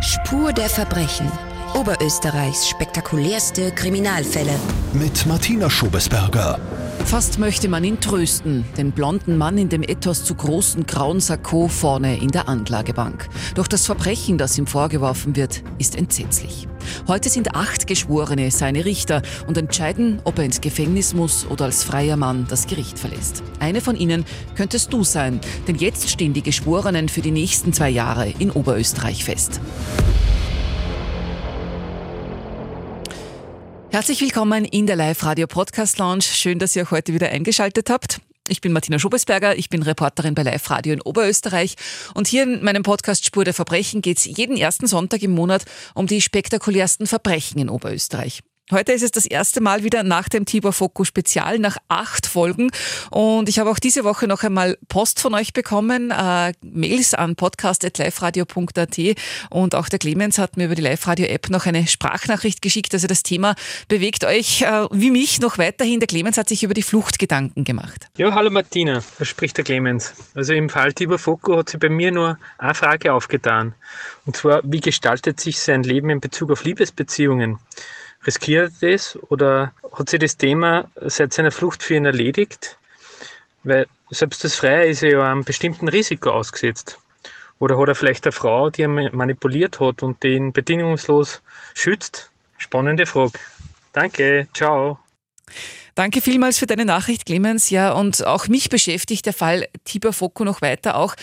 [0.00, 1.30] Spur der Verbrechen.
[1.74, 4.52] Oberösterreichs spektakulärste Kriminalfälle.
[4.92, 6.58] Mit Martina Schobesberger.
[7.06, 11.68] Fast möchte man ihn trösten, den blonden Mann in dem etwas zu großen grauen Sakko
[11.68, 13.28] vorne in der Anklagebank.
[13.54, 16.66] Doch das Verbrechen, das ihm vorgeworfen wird, ist entsetzlich.
[17.06, 21.84] Heute sind acht Geschworene seine Richter und entscheiden, ob er ins Gefängnis muss oder als
[21.84, 23.44] freier Mann das Gericht verlässt.
[23.60, 24.24] Eine von ihnen
[24.56, 29.24] könntest du sein, denn jetzt stehen die Geschworenen für die nächsten zwei Jahre in Oberösterreich
[29.24, 29.60] fest.
[33.96, 36.20] Herzlich willkommen in der Live-Radio-Podcast Lounge.
[36.20, 38.20] Schön, dass ihr auch heute wieder eingeschaltet habt.
[38.46, 41.76] Ich bin Martina Schobesberger, ich bin Reporterin bei Live Radio in Oberösterreich
[42.12, 45.64] und hier in meinem Podcast Spur der Verbrechen geht es jeden ersten Sonntag im Monat
[45.94, 48.42] um die spektakulärsten Verbrechen in Oberösterreich.
[48.72, 52.72] Heute ist es das erste Mal wieder nach dem Tibor Foco Spezial, nach acht Folgen.
[53.12, 57.36] Und ich habe auch diese Woche noch einmal Post von euch bekommen, äh, Mails an
[57.36, 58.98] podcast.liveradio.at.
[59.50, 62.92] Und auch der Clemens hat mir über die Live-Radio-App noch eine Sprachnachricht geschickt.
[62.92, 63.54] Also das Thema
[63.86, 66.00] bewegt euch äh, wie mich noch weiterhin.
[66.00, 68.08] Der Clemens hat sich über die Flucht Gedanken gemacht.
[68.18, 70.12] Ja, hallo Martina, da spricht der Clemens.
[70.34, 73.76] Also im Fall Tibor Foco hat sich bei mir nur eine Frage aufgetan.
[74.24, 77.60] Und zwar, wie gestaltet sich sein Leben in Bezug auf Liebesbeziehungen?
[78.26, 82.78] Riskiert er das oder hat sich das Thema seit seiner Flucht für ihn erledigt?
[83.64, 86.98] Weil selbst das Freie ist ja einem bestimmten Risiko ausgesetzt.
[87.58, 91.42] Oder hat er vielleicht eine Frau, die ihn manipuliert hat und den bedingungslos
[91.74, 92.30] schützt?
[92.58, 93.38] Spannende Frage.
[93.92, 94.98] Danke, ciao.
[95.94, 97.70] Danke vielmals für deine Nachricht, Clemens.
[97.70, 101.14] Ja, und auch mich beschäftigt der Fall Tibor Foko noch weiter auch.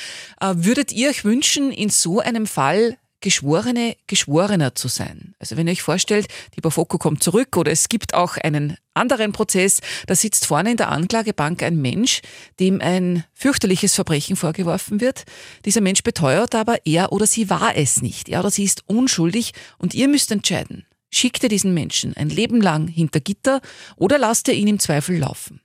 [0.41, 5.33] Äh, würdet ihr euch wünschen, in so einem Fall Geschworene Geschworener zu sein.
[5.39, 9.31] Also wenn ihr euch vorstellt, die Bafoko kommt zurück oder es gibt auch einen anderen
[9.31, 12.21] Prozess, da sitzt vorne in der Anklagebank ein Mensch,
[12.59, 15.23] dem ein fürchterliches Verbrechen vorgeworfen wird.
[15.63, 18.27] Dieser Mensch beteuert aber, er oder sie war es nicht.
[18.27, 20.85] Er oder sie ist unschuldig und ihr müsst entscheiden.
[21.09, 23.61] Schickt ihr diesen Menschen ein Leben lang hinter Gitter
[23.95, 25.62] oder lasst ihr ihn im Zweifel laufen?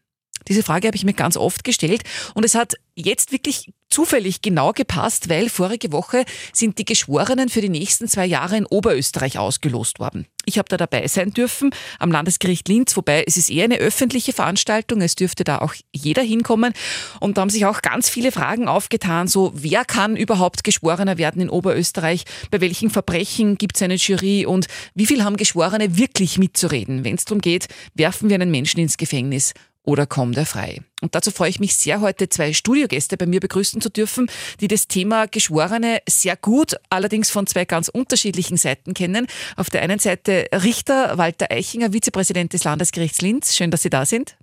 [0.49, 2.03] Diese Frage habe ich mir ganz oft gestellt
[2.35, 7.61] und es hat jetzt wirklich zufällig genau gepasst, weil vorige Woche sind die Geschworenen für
[7.61, 10.27] die nächsten zwei Jahre in Oberösterreich ausgelost worden.
[10.45, 14.33] Ich habe da dabei sein dürfen am Landesgericht Linz, wobei es ist eher eine öffentliche
[14.33, 16.73] Veranstaltung, es dürfte da auch jeder hinkommen.
[17.21, 21.43] Und da haben sich auch ganz viele Fragen aufgetan, so wer kann überhaupt Geschworener werden
[21.43, 26.39] in Oberösterreich, bei welchen Verbrechen gibt es eine Jury und wie viel haben Geschworene wirklich
[26.39, 29.53] mitzureden, wenn es darum geht, werfen wir einen Menschen ins Gefängnis
[29.89, 30.83] oder kommt er frei?
[31.01, 34.69] Und dazu freue ich mich sehr, heute zwei Studiogäste bei mir begrüßen zu dürfen, die
[34.69, 39.27] das Thema Geschworene sehr gut, allerdings von zwei ganz unterschiedlichen Seiten kennen.
[39.57, 43.57] Auf der einen Seite Richter Walter Eichinger, Vizepräsident des Landesgerichts Linz.
[43.57, 44.37] Schön, dass Sie da sind.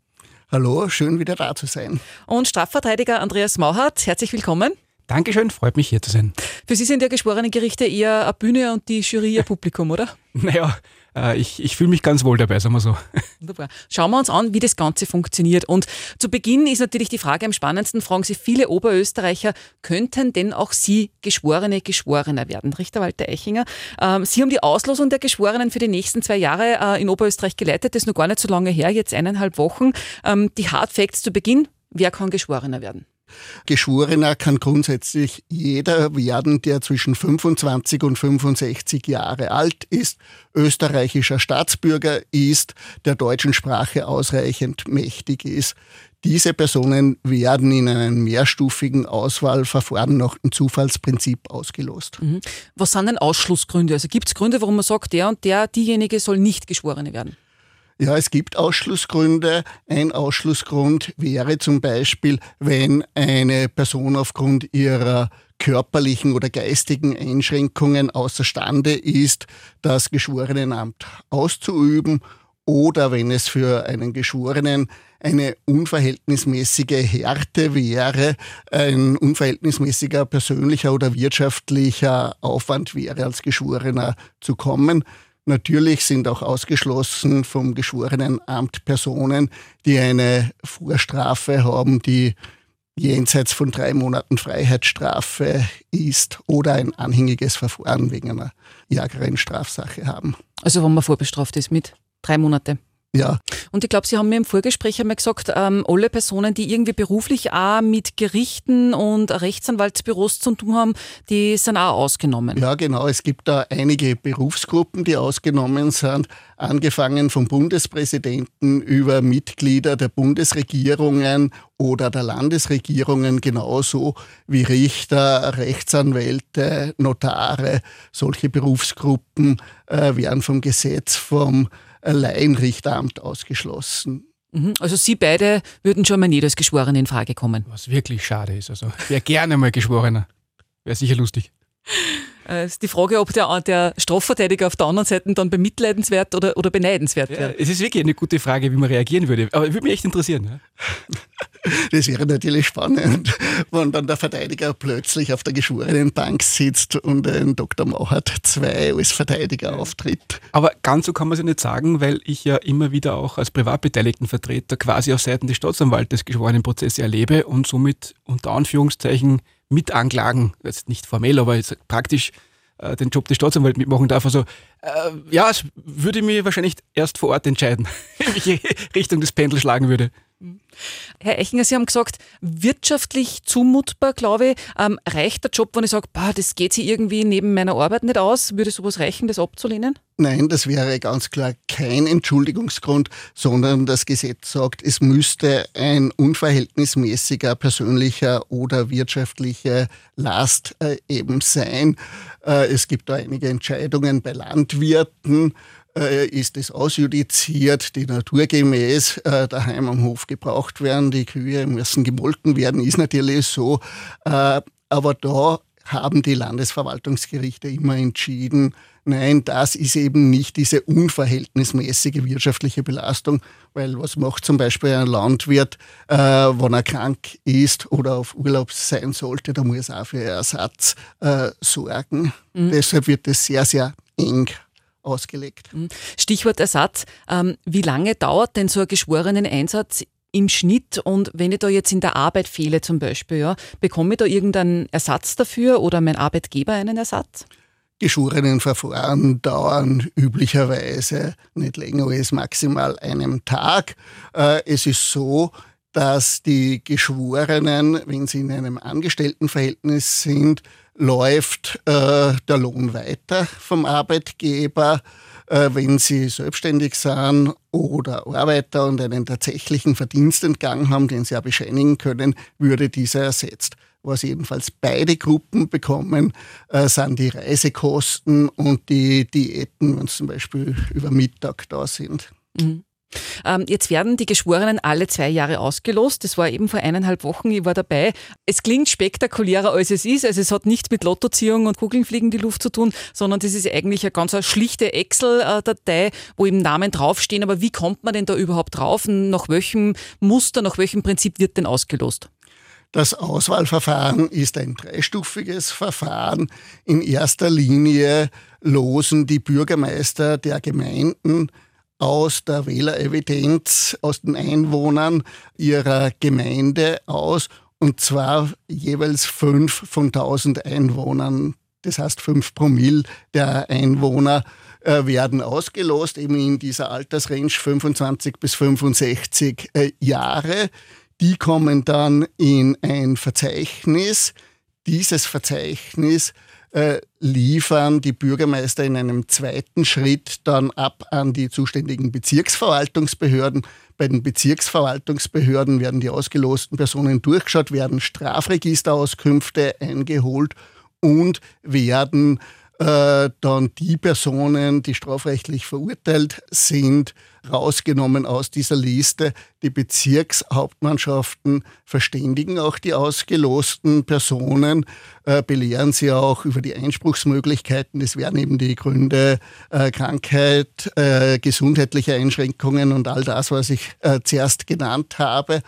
[0.51, 1.99] Hallo, schön wieder da zu sein.
[2.25, 4.71] Und Strafverteidiger Andreas Mauhardt, herzlich willkommen.
[5.05, 6.33] Dankeschön, freut mich hier zu sein.
[6.67, 10.09] Für Sie sind ja geschworene Gerichte eher eine Bühne und die Jury ihr Publikum, oder?
[10.33, 10.75] Naja,
[11.37, 12.97] ich, ich fühle mich ganz wohl dabei, sagen wir so.
[13.39, 13.67] Wunderbar.
[13.89, 15.65] Schauen wir uns an, wie das Ganze funktioniert.
[15.65, 15.85] Und
[16.19, 20.73] zu Beginn ist natürlich die Frage am spannendsten, fragen Sie viele Oberösterreicher, könnten denn auch
[20.73, 22.73] Sie Geschworene Geschworener werden?
[22.73, 23.65] Richter Walter Eichinger,
[24.01, 27.55] ähm, Sie haben die Auslosung der Geschworenen für die nächsten zwei Jahre äh, in Oberösterreich
[27.55, 27.95] geleitet.
[27.95, 29.91] Das ist noch gar nicht so lange her, jetzt eineinhalb Wochen.
[30.23, 33.05] Ähm, die Hard Facts zu Beginn, wer kann Geschworener werden?
[33.65, 40.17] Geschworener kann grundsätzlich jeder werden, der zwischen 25 und 65 Jahre alt ist,
[40.53, 42.73] österreichischer Staatsbürger ist,
[43.05, 45.75] der deutschen Sprache ausreichend mächtig ist.
[46.23, 52.19] Diese Personen werden in einem mehrstufigen Auswahlverfahren nach dem Zufallsprinzip ausgelost.
[52.19, 52.41] Mhm.
[52.75, 53.93] Was sind denn Ausschlussgründe?
[53.93, 57.37] Also gibt es Gründe, warum man sagt, der und der, diejenige soll nicht Geschworene werden?
[57.97, 59.63] Ja, es gibt Ausschlussgründe.
[59.87, 65.29] Ein Ausschlussgrund wäre zum Beispiel, wenn eine Person aufgrund ihrer
[65.59, 69.47] körperlichen oder geistigen Einschränkungen außerstande ist,
[69.81, 72.19] das Geschworenenamt auszuüben
[72.65, 74.89] oder wenn es für einen Geschworenen
[75.21, 78.35] eine unverhältnismäßige Härte wäre,
[78.71, 85.05] ein unverhältnismäßiger persönlicher oder wirtschaftlicher Aufwand wäre, als Geschworener zu kommen.
[85.45, 89.51] Natürlich sind auch ausgeschlossen vom Geschworenenamt Personen,
[89.85, 92.33] die eine Vorstrafe haben, die
[92.97, 98.53] jenseits von drei Monaten Freiheitsstrafe ist oder ein anhängiges Verfahren wegen einer
[98.89, 100.35] ärgeren Strafsache haben.
[100.63, 101.93] Also wenn man vorbestraft ist mit
[102.23, 102.79] drei Monaten?
[103.15, 103.39] Ja.
[103.71, 106.93] Und ich glaube, Sie haben mir im Vorgespräch einmal gesagt, ähm, alle Personen, die irgendwie
[106.93, 110.93] beruflich auch mit Gerichten und Rechtsanwaltsbüros zu tun haben,
[111.29, 112.57] die sind auch ausgenommen.
[112.57, 113.07] Ja, genau.
[113.07, 116.27] Es gibt da einige Berufsgruppen, die ausgenommen sind,
[116.57, 124.15] angefangen vom Bundespräsidenten über Mitglieder der Bundesregierungen oder der Landesregierungen, genauso
[124.47, 127.81] wie Richter, Rechtsanwälte, Notare.
[128.11, 131.67] Solche Berufsgruppen äh, werden vom Gesetz vom
[132.13, 134.27] Laienrichteramt ausgeschlossen.
[134.51, 134.73] Mhm.
[134.79, 137.65] Also Sie beide würden schon mal nicht als Geschworene in Frage kommen.
[137.67, 138.69] Was wirklich schade ist.
[138.69, 140.27] Also wäre gerne mal Geschworener.
[140.83, 141.51] Wäre sicher lustig.
[142.47, 146.55] Es ist die Frage, ob der, der Strafverteidiger auf der anderen Seite dann bemitleidenswert oder,
[146.57, 147.51] oder beneidenswert wäre.
[147.51, 149.49] Ja, es ist wirklich eine gute Frage, wie man reagieren würde.
[149.51, 150.45] Aber würde mich echt interessieren.
[150.45, 150.59] Ja?
[151.91, 153.35] Das wäre natürlich spannend,
[153.71, 157.87] wenn dann der Verteidiger plötzlich auf der geschworenen Bank sitzt und ein Dr.
[157.87, 160.39] Mauert 2 als Verteidiger auftritt.
[160.51, 163.39] Aber ganz so kann man es ja nicht sagen, weil ich ja immer wieder auch
[163.39, 169.91] als Privatbeteiligtenvertreter quasi auf Seiten des Staatsanwaltes geschworenen Prozesse erlebe und somit unter Anführungszeichen mit
[169.91, 172.31] Anklagen, jetzt nicht formell, aber praktisch
[172.77, 174.25] äh, den Job des Staatsanwalts mitmachen darf.
[174.25, 174.41] Also
[174.81, 177.87] äh, ja, es würde mir wahrscheinlich erst vor Ort entscheiden,
[178.19, 178.59] in welche
[178.95, 180.11] Richtung das Pendel schlagen würde.
[181.19, 184.57] Herr Echinger, Sie haben gesagt, wirtschaftlich zumutbar, glaube ich.
[184.77, 188.17] Ähm, reicht der Job, wenn ich sage, das geht sich irgendwie neben meiner Arbeit nicht
[188.17, 188.57] aus?
[188.57, 189.97] Würde sowas reichen, das abzulehnen?
[190.17, 197.55] Nein, das wäre ganz klar kein Entschuldigungsgrund, sondern das Gesetz sagt, es müsste ein unverhältnismäßiger
[197.55, 201.95] persönlicher oder wirtschaftlicher Last äh, eben sein.
[202.45, 205.53] Äh, es gibt da einige Entscheidungen bei Landwirten,
[205.97, 211.11] äh, ist es ausjudiziert, die naturgemäß äh, daheim am Hof gebraucht werden.
[211.11, 213.79] Die Kühe müssen gemolken werden, ist natürlich so.
[214.25, 218.73] Äh, aber da haben die Landesverwaltungsgerichte immer entschieden,
[219.05, 223.41] nein, das ist eben nicht diese unverhältnismäßige wirtschaftliche Belastung,
[223.73, 225.77] weil was macht zum Beispiel ein Landwirt,
[226.07, 230.23] äh, wenn er krank ist oder auf Urlaub sein sollte, da muss er auch für
[230.23, 232.33] Ersatz äh, sorgen.
[232.53, 232.71] Mhm.
[232.71, 234.49] Deshalb wird es sehr, sehr eng
[235.05, 235.73] ausgelegt.
[235.73, 235.89] Mhm.
[236.17, 237.05] Stichwort Ersatz.
[237.29, 241.69] Ähm, wie lange dauert denn so ein geschworenen Einsatz im Schnitt und wenn ich da
[241.69, 246.01] jetzt in der Arbeit fehle zum Beispiel, ja, bekomme ich da irgendeinen Ersatz dafür oder
[246.01, 247.45] mein Arbeitgeber einen Ersatz?
[247.99, 253.95] Geschworenen Verfahren dauern üblicherweise nicht länger als maximal einem Tag.
[254.33, 255.51] Äh, es ist so,
[255.93, 260.61] dass die Geschworenen, wenn sie in einem Angestelltenverhältnis sind,
[260.95, 265.01] läuft äh, der Lohn weiter vom Arbeitgeber.
[265.47, 271.41] Äh, wenn sie selbstständig sind oder Arbeiter und einen tatsächlichen Verdienstentgang haben, den sie ja
[271.41, 273.75] bescheinigen können, würde dieser ersetzt.
[274.01, 276.33] Was jedenfalls beide Gruppen bekommen,
[276.69, 282.31] äh, sind die Reisekosten und die Diäten, wenn sie zum Beispiel über Mittag da sind.
[282.59, 282.84] Mhm.
[283.43, 286.23] Ähm, jetzt werden die Geschworenen alle zwei Jahre ausgelost.
[286.23, 288.13] Das war eben vor eineinhalb Wochen, ich war dabei.
[288.45, 290.25] Es klingt spektakulärer, als es ist.
[290.25, 293.69] Also es hat nichts mit Lottoziehung und Kugelnfliegen die Luft zu tun, sondern das ist
[293.71, 297.43] eigentlich eine ganz schlichte Excel-Datei, wo eben Namen draufstehen.
[297.43, 299.05] Aber wie kommt man denn da überhaupt drauf?
[299.07, 302.29] Nach welchem Muster, nach welchem Prinzip wird denn ausgelost?
[302.95, 306.49] Das Auswahlverfahren ist ein dreistufiges Verfahren.
[306.85, 308.29] In erster Linie
[308.61, 311.51] losen die Bürgermeister der Gemeinden
[311.97, 315.23] aus der Wählerevidenz, aus den Einwohnern
[315.57, 317.49] ihrer Gemeinde aus
[317.79, 321.55] und zwar jeweils fünf von tausend Einwohnern.
[321.81, 323.03] Das heißt, fünf Promille
[323.33, 324.43] der Einwohner
[324.81, 330.69] äh, werden ausgelost, eben in dieser Altersrange 25 bis 65 äh, Jahre.
[331.21, 334.33] Die kommen dann in ein Verzeichnis.
[334.87, 336.33] Dieses Verzeichnis
[336.75, 343.65] äh, liefern die Bürgermeister in einem zweiten Schritt dann ab an die zuständigen Bezirksverwaltungsbehörden.
[343.97, 350.53] Bei den Bezirksverwaltungsbehörden werden die ausgelosten Personen durchgeschaut, werden Strafregisterauskünfte eingeholt
[350.99, 352.41] und werden
[352.79, 357.13] äh, dann die Personen, die strafrechtlich verurteilt sind,
[357.49, 359.33] rausgenommen aus dieser Liste.
[359.61, 364.85] Die Bezirkshauptmannschaften verständigen auch die ausgelosten Personen,
[365.23, 367.99] äh, belehren sie auch über die Einspruchsmöglichkeiten.
[367.99, 369.39] Das wären eben die Gründe
[369.69, 375.61] äh, Krankheit, äh, gesundheitliche Einschränkungen und all das, was ich äh, zuerst genannt habe.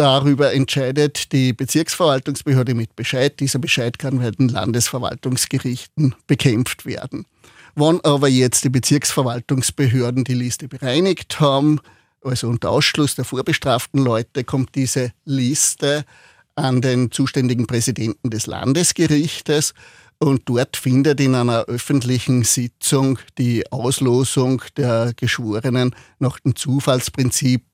[0.00, 3.38] Darüber entscheidet die Bezirksverwaltungsbehörde mit Bescheid.
[3.38, 7.26] Dieser Bescheid kann bei den Landesverwaltungsgerichten bekämpft werden.
[7.74, 11.80] Wann aber jetzt die Bezirksverwaltungsbehörden die Liste bereinigt haben,
[12.24, 16.06] also unter Ausschluss der vorbestraften Leute, kommt diese Liste
[16.54, 19.74] an den zuständigen Präsidenten des Landesgerichtes
[20.22, 27.64] Und dort findet in einer öffentlichen Sitzung die Auslosung der Geschworenen nach dem Zufallsprinzip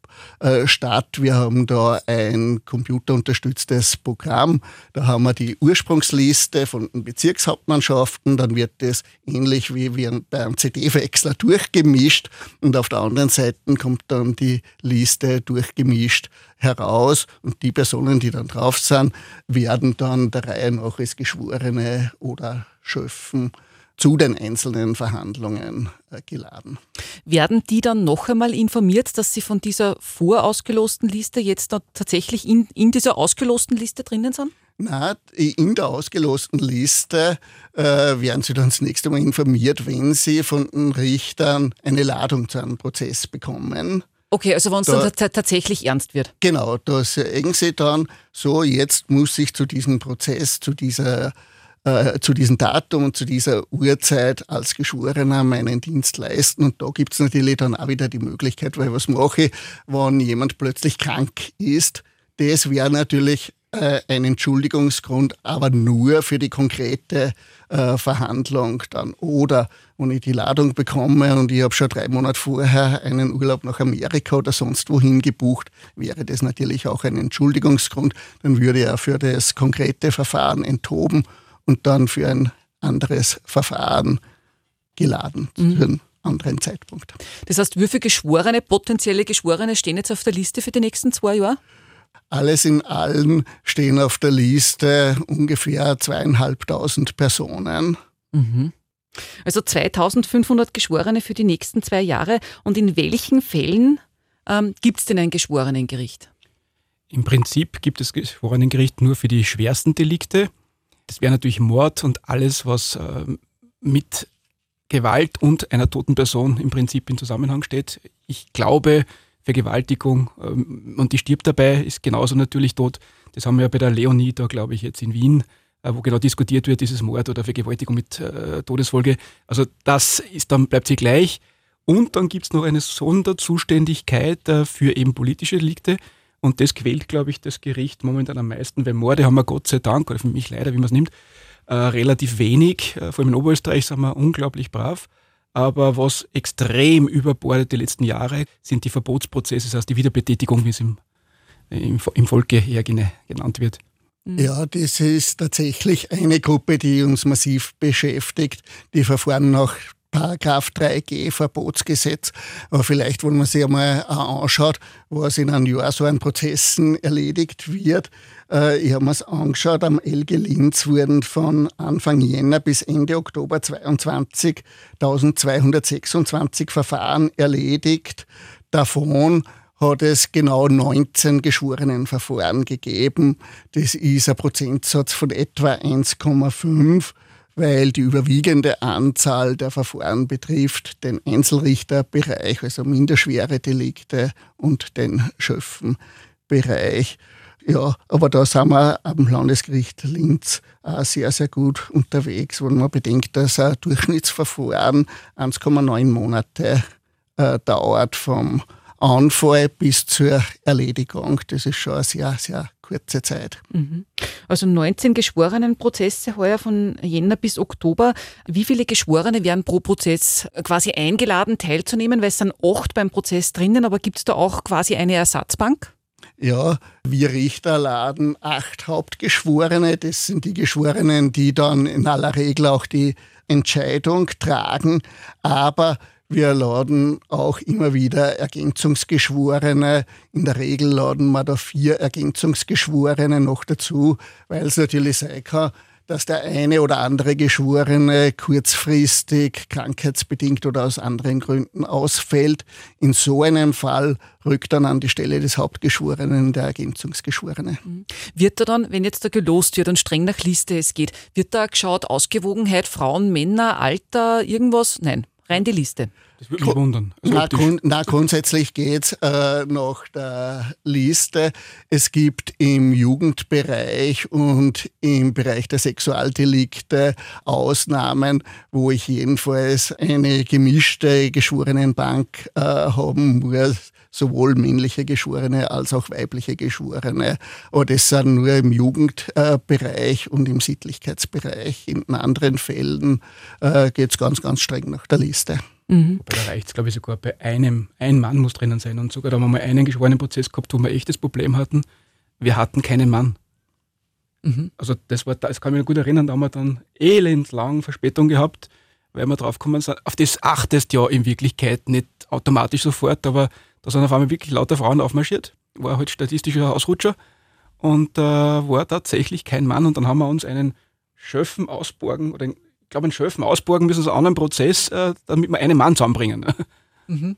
[0.40, 1.20] äh, statt.
[1.20, 4.60] Wir haben da ein computerunterstütztes Programm.
[4.92, 8.36] Da haben wir die Ursprungsliste von den Bezirkshauptmannschaften.
[8.36, 12.30] Dann wird das ähnlich wie bei einem CD-Wechsler durchgemischt.
[12.60, 17.26] Und auf der anderen Seite kommt dann die Liste durchgemischt heraus.
[17.42, 19.14] Und die Personen, die dann drauf sind,
[19.48, 23.52] werden dann der Reihe nach als Geschworene oder Schöffen
[23.96, 26.78] zu den einzelnen Verhandlungen äh, geladen.
[27.24, 32.68] Werden die dann noch einmal informiert, dass sie von dieser vorausgelosten Liste jetzt tatsächlich in,
[32.74, 34.52] in dieser ausgelosten Liste drinnen sind?
[34.78, 37.38] Na, in der ausgelosten Liste
[37.72, 42.50] äh, werden Sie dann das nächste Mal informiert, wenn Sie von den Richtern eine Ladung
[42.50, 44.04] zu einem Prozess bekommen.
[44.28, 46.34] Okay, also wenn es da, dann tatsächlich ernst wird.
[46.40, 51.32] Genau, da sagen Sie dann, so jetzt muss ich zu diesem Prozess, zu dieser
[51.86, 56.64] äh, zu diesem Datum und zu dieser Uhrzeit als Geschworener meinen Dienst leisten.
[56.64, 59.52] Und da gibt es natürlich dann auch wieder die Möglichkeit, weil was mache ich,
[59.86, 62.02] wenn jemand plötzlich krank ist.
[62.38, 67.32] Das wäre natürlich äh, ein Entschuldigungsgrund, aber nur für die konkrete
[67.68, 69.14] äh, Verhandlung dann.
[69.20, 73.62] Oder wenn ich die Ladung bekomme und ich habe schon drei Monate vorher einen Urlaub
[73.62, 78.12] nach Amerika oder sonst wohin gebucht, wäre das natürlich auch ein Entschuldigungsgrund.
[78.42, 81.22] Dann würde er für das konkrete Verfahren enthoben
[81.66, 84.20] und dann für ein anderes Verfahren
[84.96, 85.76] geladen mhm.
[85.76, 87.12] für einen anderen Zeitpunkt.
[87.46, 91.12] Das heißt, wie viele Geschworene, potenzielle Geschworene stehen jetzt auf der Liste für die nächsten
[91.12, 91.58] zwei Jahre?
[92.28, 97.96] Alles in allem stehen auf der Liste ungefähr zweieinhalbtausend Personen.
[98.32, 98.72] Mhm.
[99.44, 102.40] Also 2500 Geschworene für die nächsten zwei Jahre.
[102.64, 104.00] Und in welchen Fällen
[104.48, 106.30] ähm, gibt es denn ein Geschworenengericht?
[107.08, 110.50] Im Prinzip gibt es Geschworenengericht nur für die schwersten Delikte.
[111.06, 113.24] Das wäre natürlich Mord und alles, was äh,
[113.80, 114.28] mit
[114.88, 118.00] Gewalt und einer toten Person im Prinzip in Zusammenhang steht.
[118.26, 119.04] Ich glaube,
[119.42, 122.98] Vergewaltigung ähm, und die stirbt dabei, ist genauso natürlich tot.
[123.32, 125.44] Das haben wir ja bei der Leonie da, glaube ich, jetzt in Wien,
[125.82, 129.16] äh, wo genau diskutiert wird, dieses Mord oder Vergewaltigung mit äh, Todesfolge.
[129.46, 131.40] Also das ist dann, bleibt sie gleich.
[131.84, 135.96] Und dann gibt es noch eine Sonderzuständigkeit äh, für eben politische Delikte.
[136.40, 139.66] Und das quält, glaube ich, das Gericht momentan am meisten, weil Morde haben wir Gott
[139.66, 141.10] sei Dank, oder für mich leider, wie man es nimmt,
[141.66, 142.96] äh, relativ wenig.
[142.96, 145.08] Äh, vor allem in Oberösterreich sind wir unglaublich brav.
[145.52, 150.68] Aber was extrem überbordet die letzten Jahre, sind die Verbotsprozesse, das heißt die Wiederbetätigung, wie
[150.68, 150.98] es im,
[151.70, 153.78] im, im Volke her genannt wird.
[154.26, 154.38] Mhm.
[154.38, 158.62] Ja, das ist tatsächlich eine Gruppe, die uns massiv beschäftigt.
[158.92, 159.76] Die Verfahren nach
[160.16, 162.32] Paragraph 3g Verbotsgesetz.
[162.70, 164.78] Aber vielleicht, wenn man sich einmal anschaut,
[165.10, 168.10] was in einem Jahr so an Prozessen erledigt wird.
[168.50, 173.18] Äh, ich habe mir es angeschaut, am LG Linz wurden von Anfang Jänner bis Ende
[173.18, 178.26] Oktober 22 1226 Verfahren erledigt.
[178.70, 179.44] Davon
[179.78, 183.36] hat es genau 19 Geschworenenverfahren gegeben.
[183.72, 187.12] Das ist ein Prozentsatz von etwa 1,5
[187.56, 197.18] weil die überwiegende Anzahl der Verfahren betrifft den Einzelrichterbereich, also minderschwere Delikte und den Schöffenbereich.
[197.66, 202.90] Ja, aber da sind wir am Landesgericht Linz auch sehr, sehr gut unterwegs, wenn man
[202.90, 206.84] bedenkt, dass ein Durchschnittsverfahren 1,9 Monate
[207.36, 208.62] äh, dauert vom
[208.98, 211.40] Anfall bis zur Erledigung.
[211.48, 213.60] Das ist schon eine sehr, sehr kurze Zeit.
[213.72, 214.06] Mhm.
[214.48, 218.14] Also 19 Geschworenenprozesse heuer von Jänner bis Oktober.
[218.46, 222.20] Wie viele Geschworene werden pro Prozess quasi eingeladen, teilzunehmen?
[222.20, 225.92] Weil es sind acht beim Prozess drinnen, aber gibt es da auch quasi eine Ersatzbank?
[226.38, 229.96] Ja, wir Richter laden acht Hauptgeschworene.
[229.96, 233.14] Das sind die Geschworenen, die dann in aller Regel auch die
[233.48, 235.02] Entscheidung tragen.
[235.42, 240.04] Aber wir laden auch immer wieder Ergänzungsgeschworene.
[240.32, 244.16] In der Regel laden wir da vier Ergänzungsgeschworene noch dazu,
[244.48, 245.70] weil es natürlich sein kann,
[246.06, 252.64] dass der eine oder andere Geschworene kurzfristig, krankheitsbedingt oder aus anderen Gründen ausfällt.
[253.00, 257.78] In so einem Fall rückt dann an die Stelle des Hauptgeschworenen der Ergänzungsgeschworene.
[257.84, 258.06] Mhm.
[258.34, 261.54] Wird da dann, wenn jetzt da gelost wird und streng nach Liste es geht, wird
[261.54, 265.00] da geschaut, Ausgewogenheit, Frauen, Männer, Alter, irgendwas?
[265.00, 266.10] Nein rein die Liste.
[266.38, 267.14] Das würde mich wundern.
[267.22, 271.52] Na, grund, na, grundsätzlich geht es äh, nach der Liste.
[271.88, 281.30] Es gibt im Jugendbereich und im Bereich der Sexualdelikte Ausnahmen, wo ich jedenfalls eine gemischte
[281.30, 287.36] Geschworenenbank äh, haben muss sowohl männliche Geschworene als auch weibliche Geschworene.
[287.70, 291.86] Aber das sind nur im Jugendbereich und im Sittlichkeitsbereich.
[291.86, 293.20] In anderen Fällen
[293.60, 295.58] äh, geht es ganz, ganz streng nach der Liste.
[295.88, 296.20] Mhm.
[296.24, 297.88] Da reicht es, glaube ich, sogar bei einem.
[297.98, 298.98] Ein Mann muss drinnen sein.
[298.98, 301.56] Und sogar da haben wir mal einen geschworenen Prozess gehabt, wo wir echt das Problem
[301.56, 301.82] hatten,
[302.38, 303.36] wir hatten keinen Mann.
[304.42, 304.70] Mhm.
[304.76, 308.28] Also das war, das kann ich mich gut erinnern, da haben wir dann elendlang Verspätung
[308.28, 308.68] gehabt,
[309.12, 309.98] weil wir draufgekommen sind.
[310.04, 313.48] Auf das achtest ja in Wirklichkeit nicht automatisch sofort, aber
[313.86, 315.56] da sind auf einmal wirklich lauter Frauen aufmarschiert.
[315.76, 317.14] War halt statistischer Ausrutscher
[317.78, 319.86] und äh, war tatsächlich kein Mann.
[319.86, 320.74] Und dann haben wir uns einen
[321.14, 322.56] Schöffen ausborgen, oder ich
[322.90, 326.46] glaube, einen Schöffen ausborgen müssen, so einen anderen Prozess, äh, damit wir einen Mann zusammenbringen.
[327.06, 327.36] Mhm.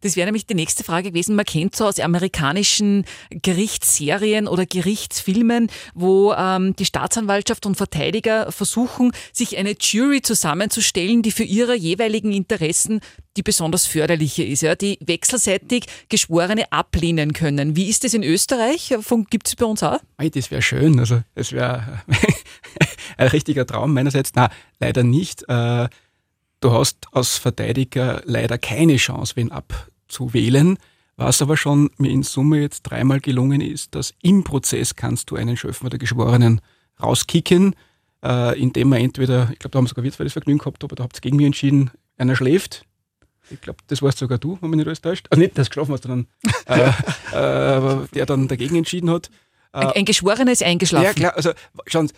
[0.00, 1.36] Das wäre nämlich die nächste Frage gewesen.
[1.36, 9.12] Man kennt so aus amerikanischen Gerichtsserien oder Gerichtsfilmen, wo ähm, die Staatsanwaltschaft und Verteidiger versuchen,
[9.32, 13.00] sich eine Jury zusammenzustellen, die für ihre jeweiligen Interessen
[13.36, 17.76] die besonders förderliche ist, ja, die wechselseitig Geschworene ablehnen können.
[17.76, 18.94] Wie ist das in Österreich?
[19.30, 20.00] Gibt es bei uns auch?
[20.18, 20.98] Das wäre schön.
[20.98, 22.02] Also, das wäre
[23.16, 24.32] ein richtiger Traum meinerseits.
[24.34, 25.44] Na, leider nicht.
[25.48, 25.88] Äh,
[26.60, 30.78] Du hast als Verteidiger leider keine Chance, wen abzuwählen.
[31.16, 35.36] Was aber schon mir in Summe jetzt dreimal gelungen ist, dass im Prozess kannst du
[35.36, 36.60] einen Schöpfer der Geschworenen
[37.02, 37.74] rauskicken,
[38.22, 41.04] äh, indem man entweder, ich glaube, da haben wir sogar virtuelles Vergnügen gehabt, aber da
[41.04, 42.84] habt ihr gegen mich entschieden, einer schläft.
[43.50, 45.26] Ich glaube, das warst sogar du, wenn mich nicht alles täuscht.
[45.30, 46.26] Also nicht, das geschlafen hast, sondern
[46.66, 46.88] äh,
[47.32, 49.30] äh, der dann dagegen entschieden hat.
[49.72, 51.04] Ein, ein Geschworener ist eingeschlafen.
[51.04, 51.36] Ja, klar.
[51.36, 51.52] Also,
[51.86, 52.10] schauen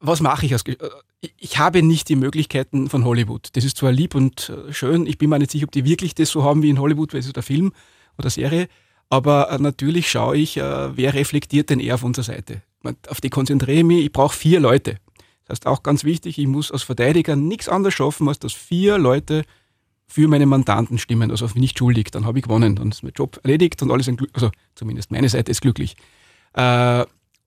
[0.00, 0.76] was mache ich als äh,
[1.36, 3.48] ich habe nicht die Möglichkeiten von Hollywood.
[3.52, 6.14] Das ist zwar lieb und äh, schön, ich bin mir nicht sicher, ob die wirklich
[6.14, 7.72] das so haben wie in Hollywood, weil es ist der Film
[8.18, 8.68] oder Serie,
[9.10, 12.62] aber äh, natürlich schaue ich, wer reflektiert denn eher auf unserer Seite.
[13.08, 14.96] Auf die konzentriere ich mich, ich brauche vier Leute.
[15.44, 18.98] Das heißt auch ganz wichtig, ich muss als Verteidiger nichts anderes schaffen, als dass vier
[18.98, 19.44] Leute
[20.06, 23.38] für meine Mandanten stimmen, also nicht schuldig, dann habe ich gewonnen, dann ist mein Job
[23.42, 25.96] erledigt und alles, also zumindest meine Seite ist glücklich.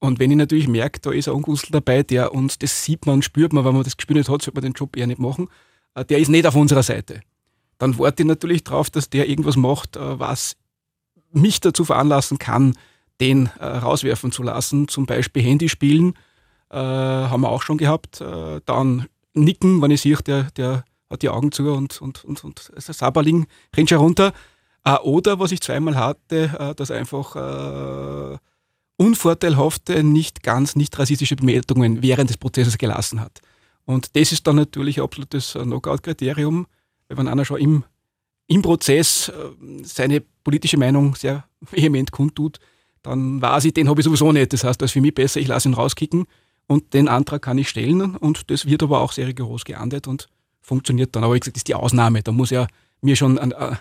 [0.04, 3.22] Und wenn ich natürlich merke, da ist ein Ungustel dabei, der uns, das sieht man,
[3.22, 5.48] spürt man, wenn man das gespürt hat, sollte man den Job eher nicht machen,
[5.96, 7.22] äh, der ist nicht auf unserer Seite.
[7.78, 10.58] Dann warte ich natürlich darauf, dass der irgendwas macht, äh, was
[11.32, 12.76] mich dazu veranlassen kann,
[13.22, 14.90] den äh, rauswerfen zu lassen.
[14.90, 16.16] Zum Beispiel Handyspielen
[16.70, 18.20] äh, haben wir auch schon gehabt.
[18.20, 22.72] Dann nicken, wenn ich sehe, der, der hat die Augen zu und, und, und, und
[22.76, 24.34] Saberling rennt schon runter.
[25.04, 27.38] Oder was ich zweimal hatte, dass einfach
[28.98, 33.42] unvorteilhafte, nicht ganz nicht rassistische Bemerkungen während des Prozesses gelassen hat.
[33.86, 36.68] Und das ist dann natürlich ein absolutes Knockout-Kriterium,
[37.10, 37.84] wenn einer schon im,
[38.48, 42.60] im Prozess äh, seine politische Meinung sehr vehement kundtut,
[43.02, 44.54] dann weiß ich, den habe ich sowieso nicht.
[44.54, 46.26] Das heißt, das ist für mich besser, ich lasse ihn rauskicken
[46.68, 50.30] und den Antrag kann ich stellen und das wird aber auch sehr rigoros geahndet und
[50.62, 51.24] funktioniert dann.
[51.24, 52.24] Aber wie gesagt, das ist die Ausnahme.
[52.24, 52.68] Da muss ja
[53.02, 53.50] mir schon, äh,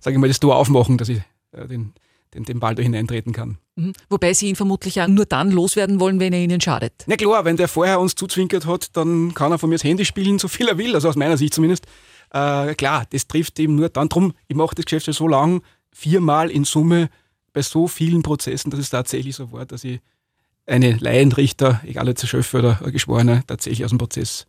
[0.00, 1.94] sage ich mal, das Tor aufmachen, dass ich äh, den,
[2.34, 3.58] den, den Ball da hineintreten kann.
[3.76, 3.92] Mhm.
[4.08, 7.04] Wobei Sie ihn vermutlich ja nur dann loswerden wollen, wenn er Ihnen schadet.
[7.06, 10.04] Na klar, wenn der vorher uns zuzwinkert hat, dann kann er von mir das Handy
[10.04, 11.86] spielen, so viel er will, also aus meiner Sicht zumindest.
[12.30, 14.34] Äh, klar, das trifft eben nur dann drum.
[14.48, 15.62] Ich mache das Geschäft schon so lang,
[15.92, 17.08] viermal in Summe
[17.52, 20.00] bei so vielen Prozessen, dass es tatsächlich so war, dass ich
[20.66, 24.46] einen Laienrichter, egal ob Schöpfer oder Geschworener, tatsächlich aus dem Prozess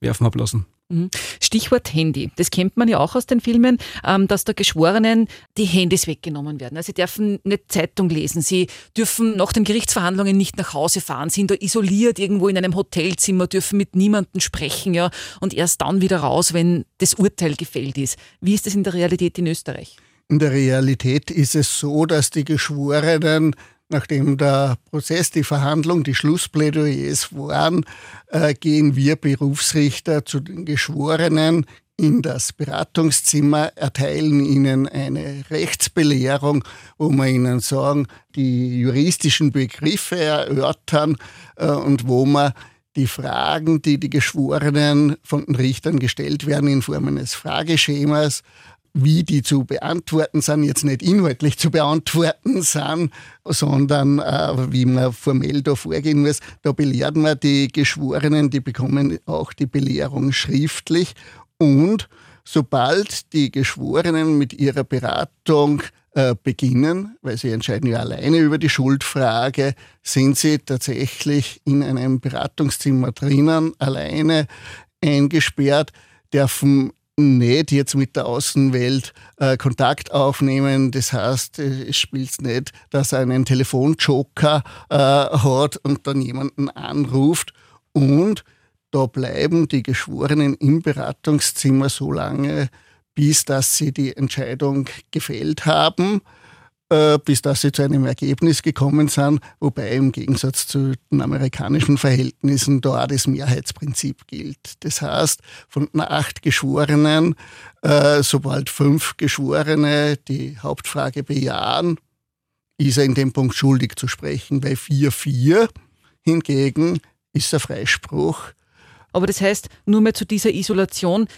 [0.00, 0.66] werfen habe lassen.
[0.90, 1.10] Mhm.
[1.40, 2.30] Stichwort Handy.
[2.36, 6.60] Das kennt man ja auch aus den Filmen, ähm, dass der Geschworenen die Handys weggenommen
[6.60, 6.78] werden.
[6.78, 11.28] Also sie dürfen nicht Zeitung lesen, sie dürfen nach den Gerichtsverhandlungen nicht nach Hause fahren,
[11.28, 16.00] sind da isoliert irgendwo in einem Hotelzimmer, dürfen mit niemandem sprechen, ja, und erst dann
[16.00, 18.16] wieder raus, wenn das Urteil gefällt ist.
[18.40, 19.96] Wie ist das in der Realität in Österreich?
[20.28, 23.54] In der Realität ist es so, dass die Geschworenen
[23.88, 27.84] nachdem der Prozess, die Verhandlung, die Schlussplädoyers waren,
[28.28, 36.62] äh, gehen wir Berufsrichter zu den Geschworenen in das Beratungszimmer, erteilen ihnen eine Rechtsbelehrung,
[36.96, 41.16] wo wir ihnen sagen, die juristischen Begriffe erörtern
[41.56, 42.54] äh, und wo wir
[42.94, 48.42] die Fragen, die die Geschworenen von den Richtern gestellt werden, in Form eines Frageschemas
[49.02, 53.12] wie die zu beantworten sind, jetzt nicht inhaltlich zu beantworten sind,
[53.44, 56.40] sondern äh, wie man formell da vorgehen muss.
[56.62, 61.14] Da belehrt man die Geschworenen, die bekommen auch die Belehrung schriftlich
[61.58, 62.08] und
[62.44, 65.82] sobald die Geschworenen mit ihrer Beratung
[66.14, 72.18] äh, beginnen, weil sie entscheiden ja alleine über die Schuldfrage, sind sie tatsächlich in einem
[72.20, 74.46] Beratungszimmer drinnen, alleine
[75.04, 75.92] eingesperrt,
[76.32, 80.90] dürfen nicht jetzt mit der Außenwelt äh, Kontakt aufnehmen.
[80.90, 87.52] Das heißt, es spielt nicht, dass er einen Telefonjoker äh, hat und dann jemanden anruft.
[87.92, 88.44] Und
[88.90, 92.68] da bleiben die Geschworenen im Beratungszimmer so lange,
[93.14, 96.22] bis dass sie die Entscheidung gefällt haben.
[96.90, 101.98] Äh, bis dass sie zu einem Ergebnis gekommen sind, wobei im Gegensatz zu den amerikanischen
[101.98, 104.72] Verhältnissen da auch das Mehrheitsprinzip gilt.
[104.80, 107.34] Das heißt, von acht Geschworenen,
[107.82, 111.98] äh, sobald fünf Geschworene die Hauptfrage bejahen,
[112.78, 114.62] ist er in dem Punkt schuldig zu sprechen.
[114.62, 115.68] Bei 4-4
[116.22, 117.00] hingegen
[117.34, 118.52] ist er Freispruch.
[119.12, 121.28] Aber das heißt, nur mehr zu dieser Isolation,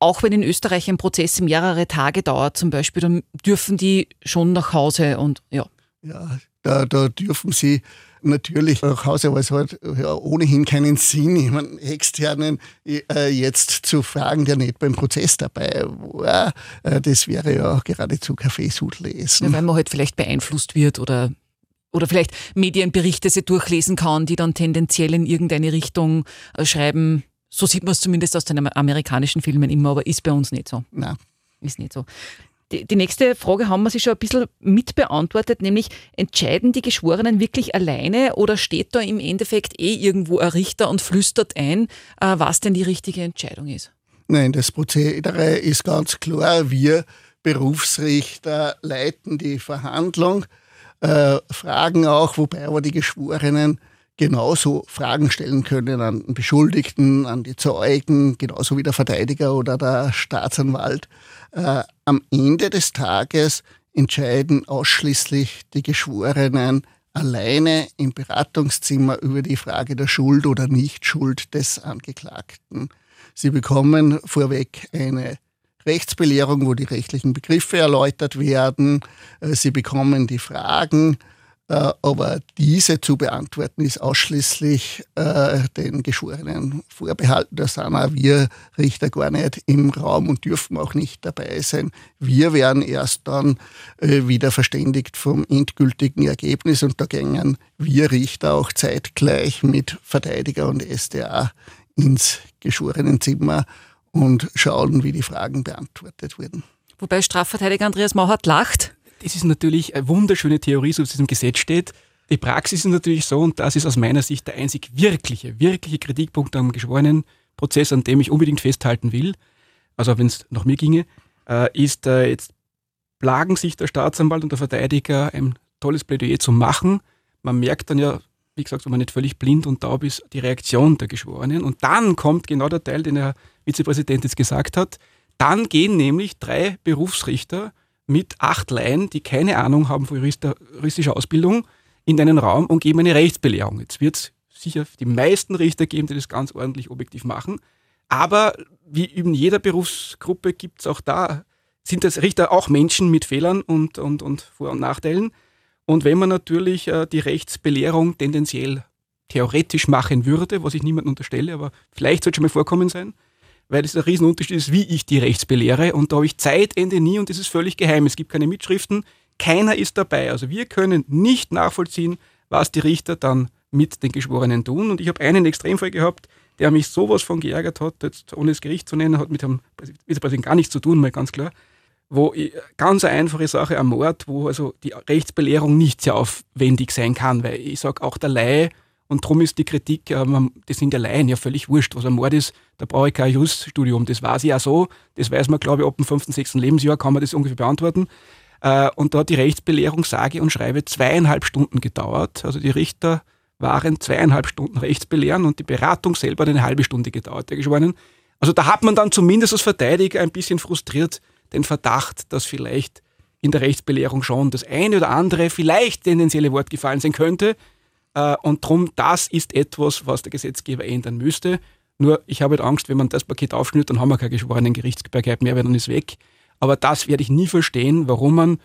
[0.00, 4.52] auch wenn in Österreich ein Prozess mehrere Tage dauert zum Beispiel, dann dürfen die schon
[4.52, 5.66] nach Hause und ja.
[6.02, 7.82] Ja, da, da dürfen sie
[8.22, 14.02] natürlich nach Hause, aber es hat ja ohnehin keinen Sinn, jemanden externen äh, jetzt zu
[14.02, 16.52] fragen, der nicht beim Prozess dabei war.
[16.82, 19.46] Äh, das wäre ja geradezu Kaffeesud lesen.
[19.46, 21.30] Ja, weil man halt vielleicht beeinflusst wird oder
[21.90, 26.24] oder vielleicht Medienberichte sie durchlesen kann, die dann tendenziell in irgendeine Richtung
[26.56, 30.32] äh, schreiben, so sieht man es zumindest aus den amerikanischen Filmen immer, aber ist bei
[30.32, 30.84] uns nicht so.
[30.90, 31.16] Nein.
[31.60, 32.04] Ist nicht so.
[32.70, 37.40] Die, die nächste Frage haben wir sich schon ein bisschen mitbeantwortet, nämlich entscheiden die Geschworenen
[37.40, 41.88] wirklich alleine oder steht da im Endeffekt eh irgendwo ein Richter und flüstert ein,
[42.20, 43.92] äh, was denn die richtige Entscheidung ist?
[44.28, 46.70] Nein, das Prozedere ist ganz klar.
[46.70, 47.06] Wir
[47.42, 50.44] Berufsrichter leiten die Verhandlung,
[51.00, 53.80] äh, fragen auch, wobei aber die Geschworenen
[54.18, 59.78] genauso Fragen stellen können an den Beschuldigten, an die Zeugen, genauso wie der Verteidiger oder
[59.78, 61.08] der Staatsanwalt.
[61.52, 63.62] Äh, am Ende des Tages
[63.94, 66.82] entscheiden ausschließlich die Geschworenen
[67.14, 72.90] alleine im Beratungszimmer über die Frage der Schuld oder Nichtschuld des Angeklagten.
[73.34, 75.38] Sie bekommen vorweg eine
[75.86, 79.00] Rechtsbelehrung, wo die rechtlichen Begriffe erläutert werden.
[79.40, 81.18] Äh, Sie bekommen die Fragen
[81.74, 87.56] aber diese zu beantworten ist ausschließlich äh, den Geschworenen vorbehalten.
[87.56, 91.90] Da sind auch wir Richter gar nicht im Raum und dürfen auch nicht dabei sein.
[92.18, 93.58] Wir werden erst dann
[93.98, 100.68] äh, wieder verständigt vom endgültigen Ergebnis und da gängen wir Richter auch zeitgleich mit Verteidiger
[100.68, 101.52] und SDA
[101.96, 103.66] ins Geschworenenzimmer
[104.10, 106.62] und schauen, wie die Fragen beantwortet wurden.
[106.98, 111.26] Wobei Strafverteidiger Andreas Mauert lacht das ist natürlich eine wunderschöne Theorie, so wie es im
[111.26, 111.92] Gesetz steht.
[112.30, 115.98] Die Praxis ist natürlich so, und das ist aus meiner Sicht der einzig wirkliche, wirkliche
[115.98, 117.24] Kritikpunkt am geschworenen
[117.56, 119.34] Prozess, an dem ich unbedingt festhalten will,
[119.96, 121.06] also wenn es nach mir ginge,
[121.48, 122.52] äh, ist äh, jetzt
[123.18, 127.00] plagen sich der Staatsanwalt und der Verteidiger ein tolles Plädoyer zu machen.
[127.42, 128.20] Man merkt dann ja,
[128.54, 131.62] wie gesagt, wenn man nicht völlig blind und taub ist, die Reaktion der Geschworenen.
[131.62, 134.98] Und dann kommt genau der Teil, den der Vizepräsident jetzt gesagt hat.
[135.36, 137.72] Dann gehen nämlich drei Berufsrichter
[138.08, 141.66] mit acht Laien, die keine Ahnung haben von juristischer Ausbildung,
[142.04, 143.80] in einen Raum und geben eine Rechtsbelehrung.
[143.80, 147.60] Jetzt wird es sicher die meisten Richter geben, die das ganz ordentlich objektiv machen.
[148.08, 148.54] Aber
[148.86, 151.44] wie in jeder Berufsgruppe gibt es auch da,
[151.84, 155.30] sind das Richter auch Menschen mit Fehlern und, und, und Vor- und Nachteilen.
[155.84, 158.84] Und wenn man natürlich äh, die Rechtsbelehrung tendenziell
[159.28, 163.14] theoretisch machen würde, was ich niemandem unterstelle, aber vielleicht sollte schon mal vorkommen sein,
[163.68, 165.92] weil es ein Riesenunterschied ist, wie ich die Rechts belehre.
[165.92, 168.06] Und da habe ich Zeitende nie und das ist völlig geheim.
[168.06, 169.04] Es gibt keine Mitschriften,
[169.38, 170.30] keiner ist dabei.
[170.30, 174.90] Also wir können nicht nachvollziehen, was die Richter dann mit den Geschworenen tun.
[174.90, 176.28] Und ich habe einen Extremfall gehabt,
[176.58, 179.60] der mich sowas von geärgert hat, jetzt ohne das Gericht zu nennen, hat mit dem
[180.06, 181.52] Vizepräsidenten gar nichts zu tun, mal ganz klar.
[182.10, 182.34] Wo
[182.78, 187.42] ganz eine einfache Sache am Mord, wo also die Rechtsbelehrung nicht sehr aufwendig sein kann,
[187.42, 188.70] weil ich sage, auch der Laie
[189.08, 190.14] und darum ist die Kritik,
[190.66, 192.52] das sind ja Laien ja völlig wurscht, was ein Mord ist.
[192.76, 194.04] Da brauche ich kein Juriststudium.
[194.04, 194.88] Das weiß ich ja so.
[195.14, 198.06] Das weiß man, glaube ich, ab dem fünften, sechsten Lebensjahr kann man das ungefähr beantworten.
[198.60, 202.44] Äh, und da hat die Rechtsbelehrung, sage und schreibe, zweieinhalb Stunden gedauert.
[202.44, 203.22] Also die Richter
[203.58, 207.94] waren zweieinhalb Stunden Rechtsbelehren und die Beratung selber hat eine halbe Stunde gedauert, der Geschworenen.
[208.40, 211.22] Also da hat man dann zumindest als Verteidiger ein bisschen frustriert
[211.54, 213.02] den Verdacht, dass vielleicht
[213.40, 217.56] in der Rechtsbelehrung schon das eine oder andere vielleicht tendenzielle Wort gefallen sein könnte,
[218.42, 221.60] und darum, das ist etwas, was der Gesetzgeber ändern müsste.
[221.98, 224.72] Nur, ich habe halt Angst, wenn man das Paket aufschnürt, dann haben wir keine geschworenen
[224.72, 226.16] Gerichtsbarkeit mehr, weil dann ist weg.
[226.60, 228.58] Aber das werde ich nie verstehen, warum man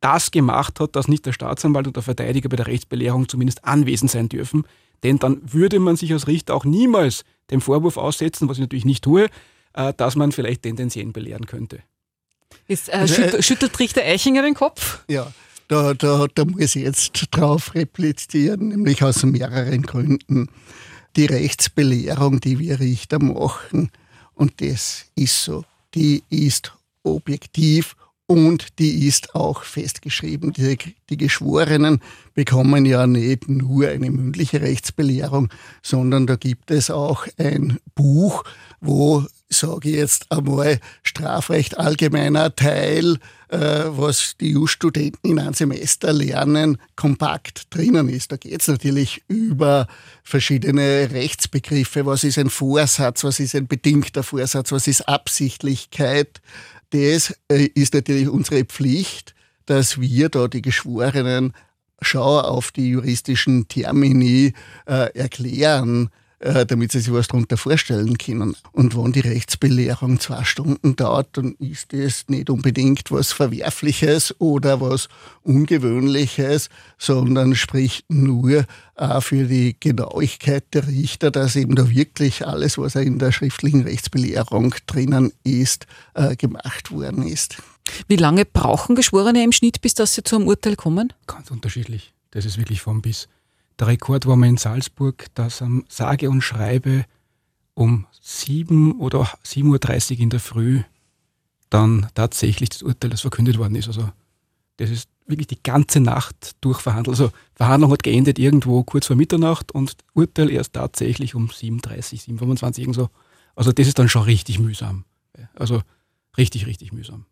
[0.00, 4.10] das gemacht hat, dass nicht der Staatsanwalt und der Verteidiger bei der Rechtsbelehrung zumindest anwesend
[4.10, 4.64] sein dürfen.
[5.02, 8.84] Denn dann würde man sich als Richter auch niemals dem Vorwurf aussetzen, was ich natürlich
[8.84, 9.26] nicht tue,
[9.74, 11.80] äh, dass man vielleicht tendenziell belehren könnte.
[12.68, 15.04] Jetzt äh, schüttelt, schüttelt Richter Eichinger den Kopf?
[15.08, 15.32] Ja,
[15.68, 20.48] da, da, da muss ich jetzt drauf replizieren, nämlich aus mehreren Gründen.
[21.16, 23.90] Die Rechtsbelehrung, die wir Richter machen,
[24.34, 30.52] und das ist so, die ist objektiv und die ist auch festgeschrieben.
[30.52, 30.76] Die,
[31.08, 32.00] die, Geschworenen
[32.34, 35.48] bekommen ja nicht nur eine mündliche Rechtsbelehrung,
[35.82, 38.42] sondern da gibt es auch ein Buch,
[38.80, 46.12] wo, sage ich jetzt einmal, Strafrecht allgemeiner Teil, äh, was die EU-Studenten in einem Semester
[46.12, 48.32] lernen, kompakt drinnen ist.
[48.32, 49.86] Da geht es natürlich über
[50.24, 52.06] verschiedene Rechtsbegriffe.
[52.06, 53.22] Was ist ein Vorsatz?
[53.22, 54.72] Was ist ein bedingter Vorsatz?
[54.72, 56.40] Was ist Absichtlichkeit?
[56.90, 59.34] Das äh, ist natürlich unsere Pflicht,
[59.66, 61.52] dass wir da die Geschworenen
[62.00, 64.52] schau auf die juristischen Termini
[64.86, 68.56] äh, erklären, damit sie sich was darunter vorstellen können.
[68.72, 74.80] Und wenn die Rechtsbelehrung zwei Stunden dauert, dann ist das nicht unbedingt was Verwerfliches oder
[74.80, 75.08] was
[75.42, 76.68] Ungewöhnliches,
[76.98, 82.94] sondern spricht nur auch für die Genauigkeit der Richter, dass eben da wirklich alles, was
[82.96, 87.56] in der schriftlichen Rechtsbelehrung drinnen ist, äh, gemacht worden ist.
[88.08, 91.12] Wie lange brauchen Geschworene im Schnitt, bis dass sie zu einem Urteil kommen?
[91.26, 92.12] Ganz unterschiedlich.
[92.32, 93.28] Das ist wirklich vom bis.
[93.78, 97.04] Der Rekord war mal in Salzburg, dass am sage und schreibe
[97.74, 100.82] um 7 oder 7.30 Uhr in der Früh
[101.68, 103.88] dann tatsächlich das Urteil, das verkündet worden ist.
[103.88, 104.08] Also
[104.78, 107.18] das ist wirklich die ganze Nacht durchverhandelt.
[107.18, 112.78] Also Verhandlung hat geendet irgendwo kurz vor Mitternacht und Urteil erst tatsächlich um 7.30, 7.25
[112.80, 113.10] irgend so.
[113.54, 115.04] Also das ist dann schon richtig mühsam.
[115.54, 115.82] Also
[116.38, 117.26] richtig, richtig mühsam.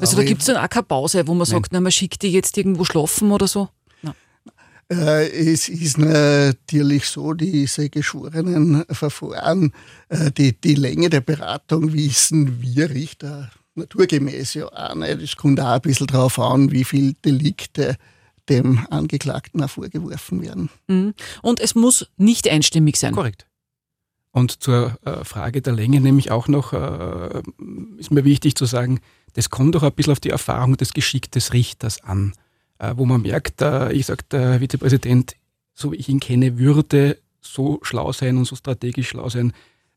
[0.00, 1.46] Also da gibt es dann auch keine Pause, wo man Nein.
[1.46, 3.68] sagt, na, man schickt die jetzt irgendwo schlafen oder so?
[4.88, 9.72] Äh, es ist natürlich so, diese geschworenen Verfahren,
[10.08, 15.22] äh, die, die Länge der Beratung wissen wir Richter naturgemäß ja auch nicht.
[15.22, 17.96] Es kommt auch ein bisschen darauf an, wie viele Delikte
[18.48, 20.70] dem Angeklagten auch vorgeworfen werden.
[20.86, 21.14] Mhm.
[21.42, 23.12] Und es muss nicht einstimmig sein.
[23.12, 23.46] Korrekt.
[24.30, 26.72] Und zur äh, Frage der Länge nämlich auch noch,
[27.98, 29.00] ist mir wichtig zu sagen,
[29.32, 32.34] das kommt doch ein bisschen auf die Erfahrung des Geschick des Richters an.
[32.78, 35.36] Äh, wo man merkt, äh, ich sage, der Vizepräsident,
[35.74, 39.52] so wie ich ihn kenne, würde so schlau sein und so strategisch schlau sein,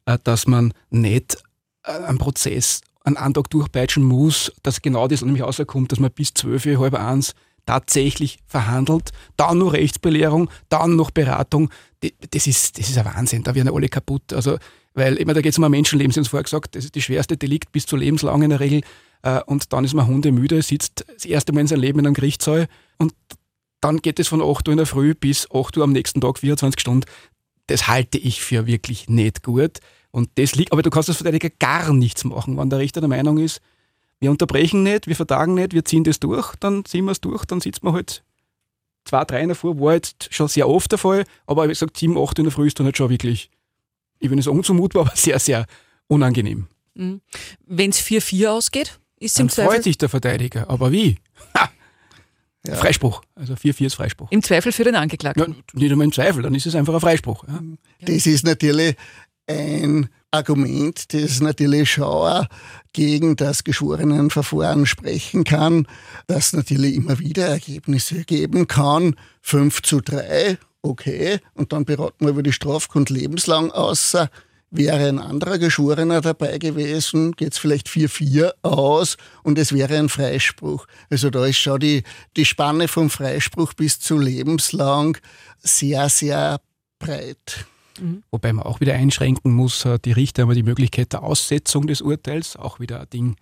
[0.05, 1.43] äh, dass man nicht
[1.83, 6.65] einen Prozess einen Antag durchpeitschen muss, dass genau das nämlich rauskommt, dass man bis zwölf,
[6.65, 7.33] halb eins
[7.65, 11.69] tatsächlich verhandelt, dann noch Rechtsbelehrung, dann noch Beratung.
[12.31, 14.33] Das ist, das ist ein Wahnsinn, da werden alle kaputt.
[14.33, 14.57] Also,
[14.93, 16.95] weil immer da geht es um ein Menschenleben, Sie haben es vorher gesagt, das ist
[16.95, 18.81] die schwerste Delikt bis zu lebenslang in der Regel.
[19.21, 22.13] Äh, und dann ist man hundemüde, sitzt das erste Mal in seinem Leben in einem
[22.13, 23.13] Gerichtssaal und
[23.81, 26.39] dann geht es von 8 Uhr in der Früh bis 8 Uhr am nächsten Tag,
[26.39, 27.05] 24 Stunden.
[27.67, 29.79] Das halte ich für wirklich nicht gut.
[30.11, 32.57] Und das liegt, aber du kannst als Verteidiger gar nichts machen.
[32.57, 33.61] Wenn der Richter der Meinung ist,
[34.19, 37.45] wir unterbrechen nicht, wir vertagen nicht, wir ziehen das durch, dann ziehen wir es durch,
[37.45, 38.23] dann sitzt man halt
[39.05, 41.95] zwei, drei in der Früh, war jetzt schon sehr oft der Fall, aber wie gesagt,
[41.97, 43.49] sieben, acht in der Früh ist dann halt schon wirklich,
[44.19, 45.65] ich will nicht sagen unzumutbar, aber sehr, sehr
[46.07, 46.67] unangenehm.
[47.65, 48.99] Wenn es 4-4 ausgeht?
[49.19, 50.69] Ist Dann freut sich der Verteidiger.
[50.69, 51.17] Aber wie?
[52.67, 52.75] Ja.
[52.75, 53.21] Freispruch.
[53.35, 54.27] Also 4-4 ist Freispruch.
[54.31, 55.55] Im Zweifel für den Angeklagten?
[55.55, 57.45] Ja, nicht einmal im Zweifel, dann ist es einfach ein Freispruch.
[57.47, 57.61] Ja.
[58.01, 58.97] Das ist natürlich
[59.47, 62.45] ein Argument, das natürlich schon
[62.93, 65.87] gegen das Geschworenenverfahren sprechen kann,
[66.27, 69.15] das natürlich immer wieder Ergebnisse geben kann.
[69.41, 74.29] 5 zu 3, okay, und dann beraten wir über die Strafgrund lebenslang außer
[74.71, 80.09] Wäre ein anderer Geschworener dabei gewesen, geht es vielleicht 4-4 aus und es wäre ein
[80.09, 80.85] Freispruch.
[81.09, 82.03] Also da ist schon die,
[82.37, 85.17] die Spanne vom Freispruch bis zu lebenslang
[85.57, 86.61] sehr, sehr
[86.99, 87.65] breit.
[87.99, 88.21] Mhm.
[88.29, 92.01] Wobei man auch wieder einschränken muss, äh, die Richter haben die Möglichkeit der Aussetzung des
[92.01, 93.35] Urteils, auch wieder ein Ding,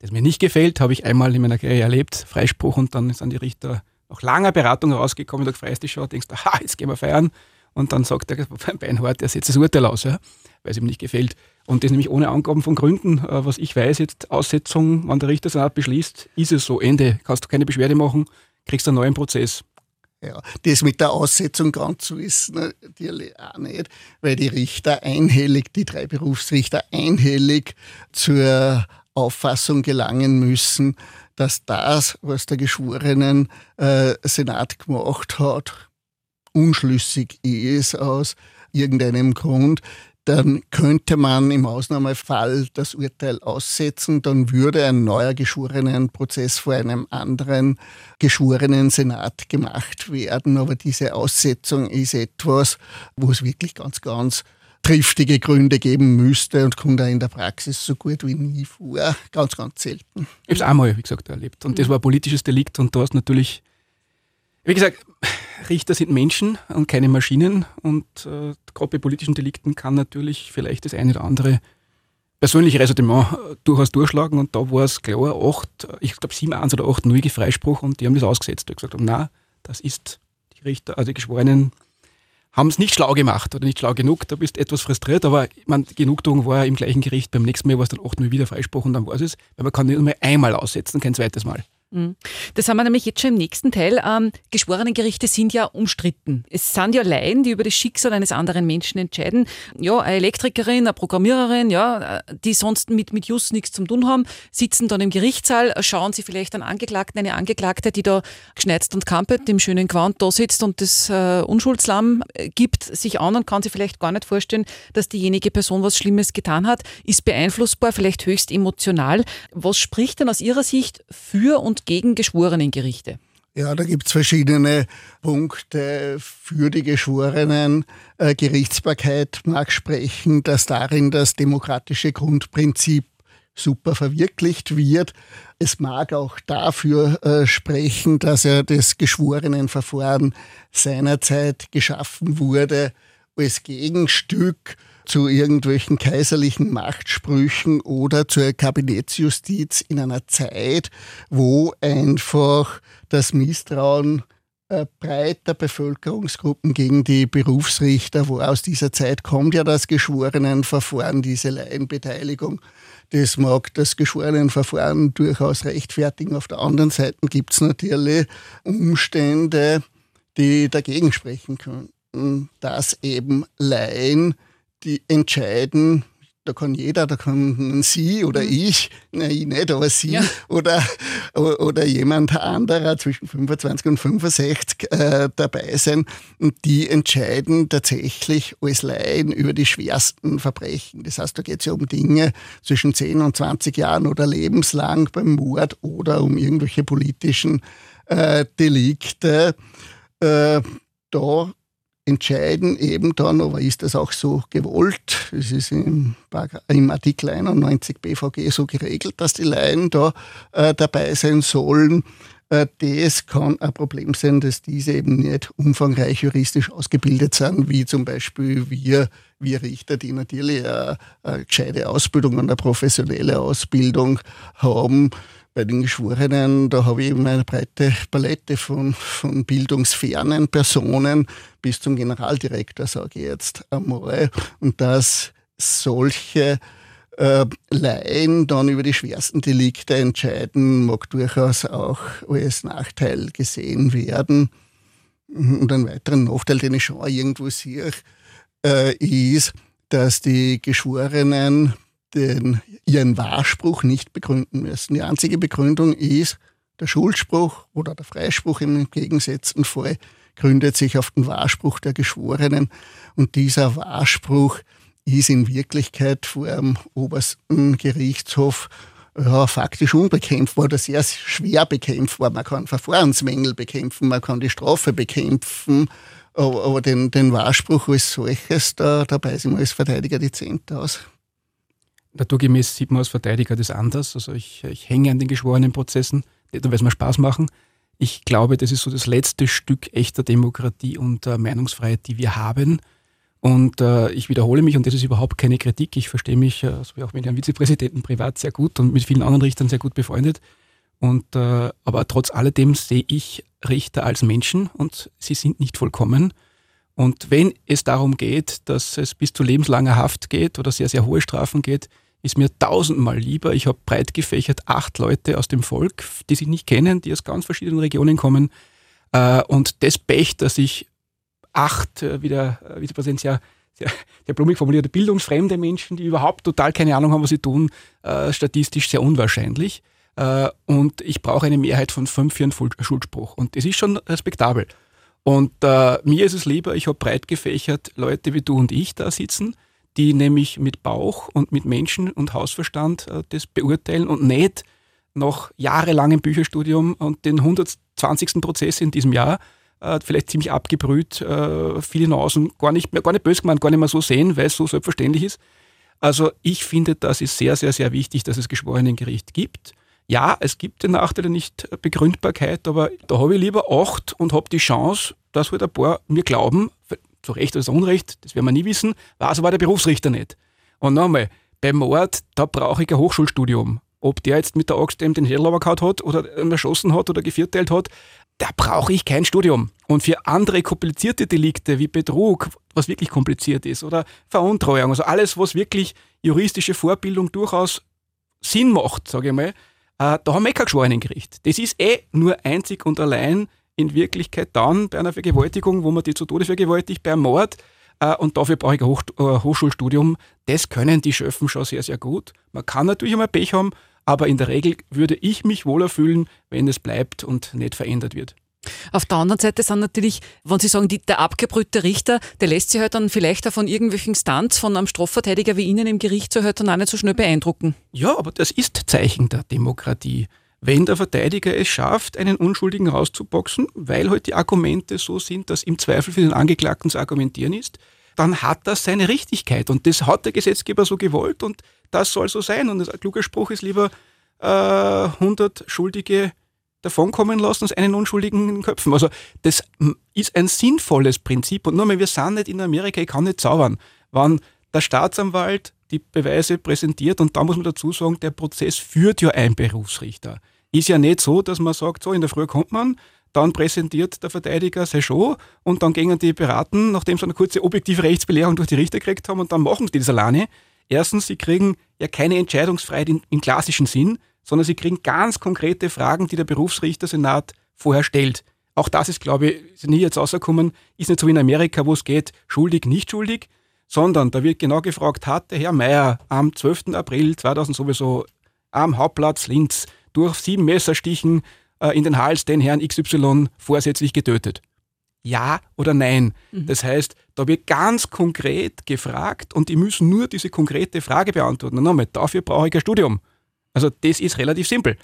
[0.00, 3.30] das mir nicht gefällt, habe ich einmal in meiner Karriere erlebt, Freispruch und dann sind
[3.30, 6.96] die Richter nach langer Beratung herausgekommen und freust dich schon, denkst, aha, jetzt gehen wir
[6.96, 7.30] feiern
[7.72, 8.46] und dann sagt der
[8.80, 10.02] Beinhardt, er setzt das Urteil aus.
[10.02, 10.18] Ja
[10.62, 11.34] weil es ihm nicht gefällt.
[11.66, 15.28] Und das nämlich ohne Angaben von Gründen, äh, was ich weiß, jetzt Aussetzung, wenn der
[15.28, 17.18] Richtersenat beschließt, ist es so, Ende.
[17.24, 18.26] Kannst du keine Beschwerde machen,
[18.66, 19.64] kriegst einen neuen Prozess.
[20.24, 23.88] Ja, das mit der Aussetzung ganz so ist natürlich auch nicht,
[24.20, 27.74] weil die Richter einhellig, die drei Berufsrichter einhellig
[28.12, 30.96] zur Auffassung gelangen müssen,
[31.34, 33.48] dass das, was der geschworenen
[33.78, 35.90] äh, Senat gemacht hat,
[36.52, 38.36] unschlüssig ist aus
[38.72, 39.80] irgendeinem Grund
[40.24, 47.06] dann könnte man im Ausnahmefall das Urteil aussetzen, dann würde ein neuer Geschworenenprozess vor einem
[47.10, 47.78] anderen
[48.20, 50.58] geschworenen Senat gemacht werden.
[50.58, 52.78] Aber diese Aussetzung ist etwas,
[53.16, 54.44] wo es wirklich ganz, ganz
[54.82, 59.16] triftige Gründe geben müsste und kommt auch in der Praxis so gut wie nie vor.
[59.30, 60.26] Ganz, ganz selten.
[60.46, 61.64] Ich habe es einmal, wie gesagt, erlebt.
[61.64, 63.62] Und das war ein politisches Delikt und da hast natürlich,
[64.64, 65.04] wie gesagt,
[65.68, 70.84] Richter sind Menschen und keine Maschinen und äh, gerade bei politischen Delikten kann natürlich vielleicht
[70.84, 71.60] das eine oder andere
[72.40, 73.26] persönliche Ressortiment
[73.62, 78.00] durchaus durchschlagen und da war es klar, 8, ich glaube 7-1 oder 8-0 Freispruch und
[78.00, 78.68] die haben das ausgesetzt.
[78.68, 79.28] Die haben gesagt, nein,
[79.62, 80.18] das ist
[80.56, 81.72] die Richter, also die Geschworenen
[82.52, 84.28] haben es nicht schlau gemacht oder nicht schlau genug.
[84.28, 87.30] Da bist du etwas frustriert, aber man, die Genugtuung war im gleichen Gericht.
[87.30, 89.64] Beim nächsten Mal war es dann 8 Mal wieder Freispruch und dann war es, weil
[89.64, 91.64] man kann nicht nur einmal aussetzen, kein zweites Mal.
[91.92, 92.16] Mhm.
[92.54, 94.00] Das haben wir nämlich jetzt schon im nächsten Teil.
[94.04, 96.44] Ähm, Geschworenengerichte sind ja umstritten.
[96.50, 99.46] Es sind ja Laien, die über das Schicksal eines anderen Menschen entscheiden.
[99.78, 104.24] Ja, eine Elektrikerin, eine Programmiererin, ja, die sonst mit, mit Just nichts zu tun haben,
[104.50, 108.22] sitzen dann im Gerichtssaal, schauen sie vielleicht einen Angeklagten, eine Angeklagte, die da
[108.54, 113.20] geschneizt und kampelt, im schönen Quant da sitzt und das äh, Unschuldslamm äh, gibt, sich
[113.20, 116.82] an und kann sich vielleicht gar nicht vorstellen, dass diejenige Person was Schlimmes getan hat,
[117.04, 119.24] ist beeinflussbar, vielleicht höchst emotional.
[119.50, 123.18] Was spricht denn aus Ihrer Sicht für und gegen Geschworenengerichte?
[123.54, 124.86] Ja, da gibt es verschiedene
[125.20, 127.84] Punkte für die Geschworenen.
[128.16, 133.04] Äh, Gerichtsbarkeit mag sprechen, dass darin das demokratische Grundprinzip
[133.54, 135.12] super verwirklicht wird.
[135.58, 140.34] Es mag auch dafür äh, sprechen, dass ja das Geschworenenverfahren
[140.70, 142.92] seinerzeit geschaffen wurde
[143.36, 150.90] als Gegenstück zu irgendwelchen kaiserlichen Machtsprüchen oder zur Kabinettsjustiz in einer Zeit,
[151.30, 154.22] wo einfach das Misstrauen
[154.72, 161.50] äh, breiter Bevölkerungsgruppen gegen die Berufsrichter, wo aus dieser Zeit kommt ja das Geschworenenverfahren, diese
[161.50, 162.58] Laienbeteiligung.
[163.10, 166.34] Das mag das Geschworenenverfahren durchaus rechtfertigen.
[166.34, 168.26] Auf der anderen Seite gibt es natürlich
[168.64, 169.82] Umstände,
[170.38, 174.34] die dagegen sprechen könnten, dass eben Laien
[174.84, 176.04] die entscheiden,
[176.44, 178.48] da kann jeder, da kann Sie oder mhm.
[178.50, 180.22] ich, nein, ich nicht, aber Sie ja.
[180.48, 180.82] oder,
[181.34, 186.04] oder jemand anderer zwischen 25 und 65 äh, dabei sein.
[186.40, 191.04] Und die entscheiden tatsächlich als Laien über die schwersten Verbrechen.
[191.04, 195.08] Das heißt, da geht es ja um Dinge zwischen 10 und 20 Jahren oder lebenslang
[195.12, 197.62] beim Mord oder um irgendwelche politischen
[198.06, 199.54] äh, Delikte.
[200.18, 200.60] Äh,
[201.12, 201.52] da
[202.04, 205.30] entscheiden eben dann, aber ist das auch so gewollt?
[205.32, 206.16] Es ist im,
[206.68, 210.12] im Artikel 91 BVG so geregelt, dass die Laien da
[210.52, 212.02] äh, dabei sein sollen.
[212.48, 217.84] Äh, das kann ein Problem sein, dass diese eben nicht umfangreich juristisch ausgebildet sind, wie
[217.86, 224.18] zum Beispiel wir, wir Richter, die natürlich eine, eine gescheite Ausbildung, eine professionelle Ausbildung
[224.56, 225.10] haben
[225.54, 231.26] bei den Geschworenen, da habe ich eben eine breite Palette von, von bildungsfernen Personen
[231.60, 234.30] bis zum Generaldirektor, sage ich jetzt einmal.
[234.60, 236.58] Und dass solche
[237.18, 244.50] äh, Laien dann über die schwersten Delikte entscheiden, mag durchaus auch als Nachteil gesehen werden.
[245.28, 247.90] Und ein weiterer Nachteil, den ich schon irgendwo sehe,
[248.64, 249.52] äh, ist,
[249.88, 251.74] dass die Geschworenen
[252.14, 254.94] den, ihren Wahrspruch nicht begründen müssen.
[254.94, 256.38] Die einzige Begründung ist,
[256.80, 259.96] der Schuldspruch oder der Freispruch im entgegengesetzten Fall
[260.36, 262.70] gründet sich auf den Wahrspruch der Geschworenen.
[263.16, 264.58] Und dieser Wahrspruch
[265.04, 268.68] ist in Wirklichkeit vor dem obersten Gerichtshof
[269.18, 272.30] ja, faktisch unbekämpfbar oder sehr schwer bekämpfbar.
[272.30, 275.88] Man kann Verfahrensmängel bekämpfen, man kann die Strafe bekämpfen,
[276.34, 281.00] aber, den, den Wahrspruch als solches, da, da beißen wir als Verteidiger die Zehnte aus.
[282.14, 284.14] Naturgemäß sieht man als Verteidiger das anders.
[284.14, 287.48] Also ich, ich hänge an den geschworenen Prozessen, nicht nur weil es mir Spaß machen.
[287.98, 292.36] Ich glaube, das ist so das letzte Stück echter Demokratie und äh, Meinungsfreiheit, die wir
[292.36, 292.80] haben.
[293.40, 295.96] Und äh, ich wiederhole mich, und das ist überhaupt keine Kritik.
[295.96, 299.22] Ich verstehe mich, äh, also auch mit Herrn Vizepräsidenten privat sehr gut und mit vielen
[299.22, 300.40] anderen Richtern sehr gut befreundet.
[301.00, 306.32] Und, äh, aber trotz alledem sehe ich Richter als Menschen und sie sind nicht vollkommen.
[306.94, 311.04] Und wenn es darum geht, dass es bis zu lebenslanger Haft geht oder sehr, sehr
[311.06, 311.88] hohe Strafen geht,
[312.22, 313.52] ist mir tausendmal lieber.
[313.52, 317.24] Ich habe breit gefächert acht Leute aus dem Volk, die sich nicht kennen, die aus
[317.24, 318.50] ganz verschiedenen Regionen kommen.
[319.12, 320.86] Äh, und das Pech, dass ich
[321.52, 323.40] acht, äh, wie der äh, Vizepräsident sehr,
[323.74, 323.90] sehr,
[324.24, 327.70] sehr blumig formulierte, bildungsfremde Menschen, die überhaupt total keine Ahnung haben, was sie tun,
[328.30, 329.82] statistisch sehr unwahrscheinlich.
[330.66, 333.34] Und ich brauche eine Mehrheit von fünf für einen Schuldspruch.
[333.34, 334.66] Und das ist schon respektabel.
[335.22, 338.94] Und äh, mir ist es lieber, ich habe breit gefächert Leute wie du und ich
[338.94, 339.56] da sitzen,
[339.96, 344.64] die nämlich mit Bauch und mit Menschen und Hausverstand äh, das beurteilen und nicht
[345.14, 348.40] nach jahrelangem Bücherstudium und den 120.
[348.40, 349.38] Prozess in diesem Jahr
[349.80, 353.70] äh, vielleicht ziemlich abgebrüht, äh, viele Nasen gar nicht, mehr, gar nicht böse gemeint, gar
[353.70, 355.38] nicht mehr so sehen, weil es so selbstverständlich ist.
[356.00, 359.72] Also ich finde, das ist sehr, sehr, sehr wichtig, dass es Geschworenengericht gibt.
[360.08, 364.48] Ja, es gibt den Nachteil der Nichtbegründbarkeit, aber da habe ich lieber acht und habe
[364.50, 366.70] die Chance, dass halt ein paar mir glauben,
[367.22, 370.10] zu Recht oder zu Unrecht, das werden wir nie wissen, war es aber der Berufsrichter
[370.10, 370.36] nicht.
[370.78, 371.28] Und nochmal,
[371.62, 373.80] Beim Mord, da brauche ich ein Hochschulstudium.
[374.00, 377.70] Ob der jetzt mit der Axt den Schädel gehauen hat oder erschossen hat oder gevierteilt
[377.70, 377.86] hat,
[378.38, 379.70] da brauche ich kein Studium.
[379.86, 385.38] Und für andere komplizierte Delikte wie Betrug, was wirklich kompliziert ist, oder Veruntreuung, also alles,
[385.38, 387.82] was wirklich juristische Vorbildung durchaus
[388.40, 389.54] Sinn macht, sage ich mal,
[389.98, 391.46] äh, da haben wir eh kein Geschworenengericht.
[391.46, 393.46] Das ist eh nur einzig und allein
[393.76, 397.56] in Wirklichkeit dann bei einer Vergewaltigung, wo man die zu Tode vergewaltigt, beim Mord,
[398.00, 400.16] äh, und dafür brauche ich ein Hoch äh, Hochschulstudium.
[400.46, 402.32] Das können die Schöffen schon sehr, sehr gut.
[402.52, 403.70] Man kann natürlich einmal Pech haben,
[404.04, 408.14] aber in der Regel würde ich mich wohler fühlen, wenn es bleibt und nicht verändert
[408.14, 408.34] wird.
[408.92, 412.70] Auf der anderen Seite sind natürlich, wenn Sie sagen, die, der abgebrühte Richter, der lässt
[412.70, 416.32] sich halt dann vielleicht auch von irgendwelchen Stunts von einem Strafverteidiger wie Ihnen im Gericht
[416.32, 417.74] so halt dann auch nicht so schnell beeindrucken.
[417.92, 420.28] Ja, aber das ist Zeichen der Demokratie.
[420.64, 425.64] Wenn der Verteidiger es schafft, einen Unschuldigen rauszuboxen, weil halt die Argumente so sind, dass
[425.64, 427.78] im Zweifel für den Angeklagten zu argumentieren ist,
[428.14, 429.70] dann hat das seine Richtigkeit.
[429.70, 432.68] Und das hat der Gesetzgeber so gewollt und das soll so sein.
[432.68, 433.90] Und ein kluger Spruch ist lieber
[434.38, 436.30] äh, 100 Schuldige
[436.80, 438.92] davonkommen lassen, als einen Unschuldigen köpfen.
[438.92, 439.08] Also
[439.42, 439.64] das
[440.14, 441.66] ist ein sinnvolles Prinzip.
[441.66, 443.78] Und nur mal, wir sind nicht in Amerika, ich kann nicht zaubern.
[444.12, 444.40] Wenn
[444.72, 449.30] der Staatsanwalt die Beweise präsentiert und da muss man dazu sagen, der Prozess führt ja
[449.30, 450.40] ein Berufsrichter.
[450.72, 452.96] Ist ja nicht so, dass man sagt, so in der Früh kommt man,
[453.32, 457.62] dann präsentiert der Verteidiger seine Show und dann gehen die beraten, nachdem sie eine kurze
[457.62, 460.46] objektive Rechtsbelehrung durch die Richter gekriegt haben und dann machen sie das alleine.
[460.88, 465.88] Erstens, sie kriegen ja keine Entscheidungsfreiheit im, im klassischen Sinn, sondern sie kriegen ganz konkrete
[465.88, 468.44] Fragen, die der Berufsrichter Senat vorher stellt.
[468.74, 471.86] Auch das ist, glaube ich, ist nie jetzt rausgekommen, ist nicht so wie in Amerika,
[471.86, 473.48] wo es geht, schuldig, nicht schuldig,
[473.86, 476.94] sondern da wird genau gefragt, hat der Herr Mayer am 12.
[476.94, 478.24] April 2000 sowieso
[478.70, 481.42] am Hauptplatz Linz durch sieben Messerstichen
[481.80, 484.62] äh, in den Hals den Herrn XY vorsätzlich getötet?
[485.22, 486.34] Ja oder nein?
[486.50, 486.66] Mhm.
[486.66, 491.78] Das heißt, da wird ganz konkret gefragt und die müssen nur diese konkrete Frage beantworten.
[491.78, 493.20] Und nochmal, dafür brauche ich ein Studium.
[493.72, 494.96] Also das ist relativ simpel.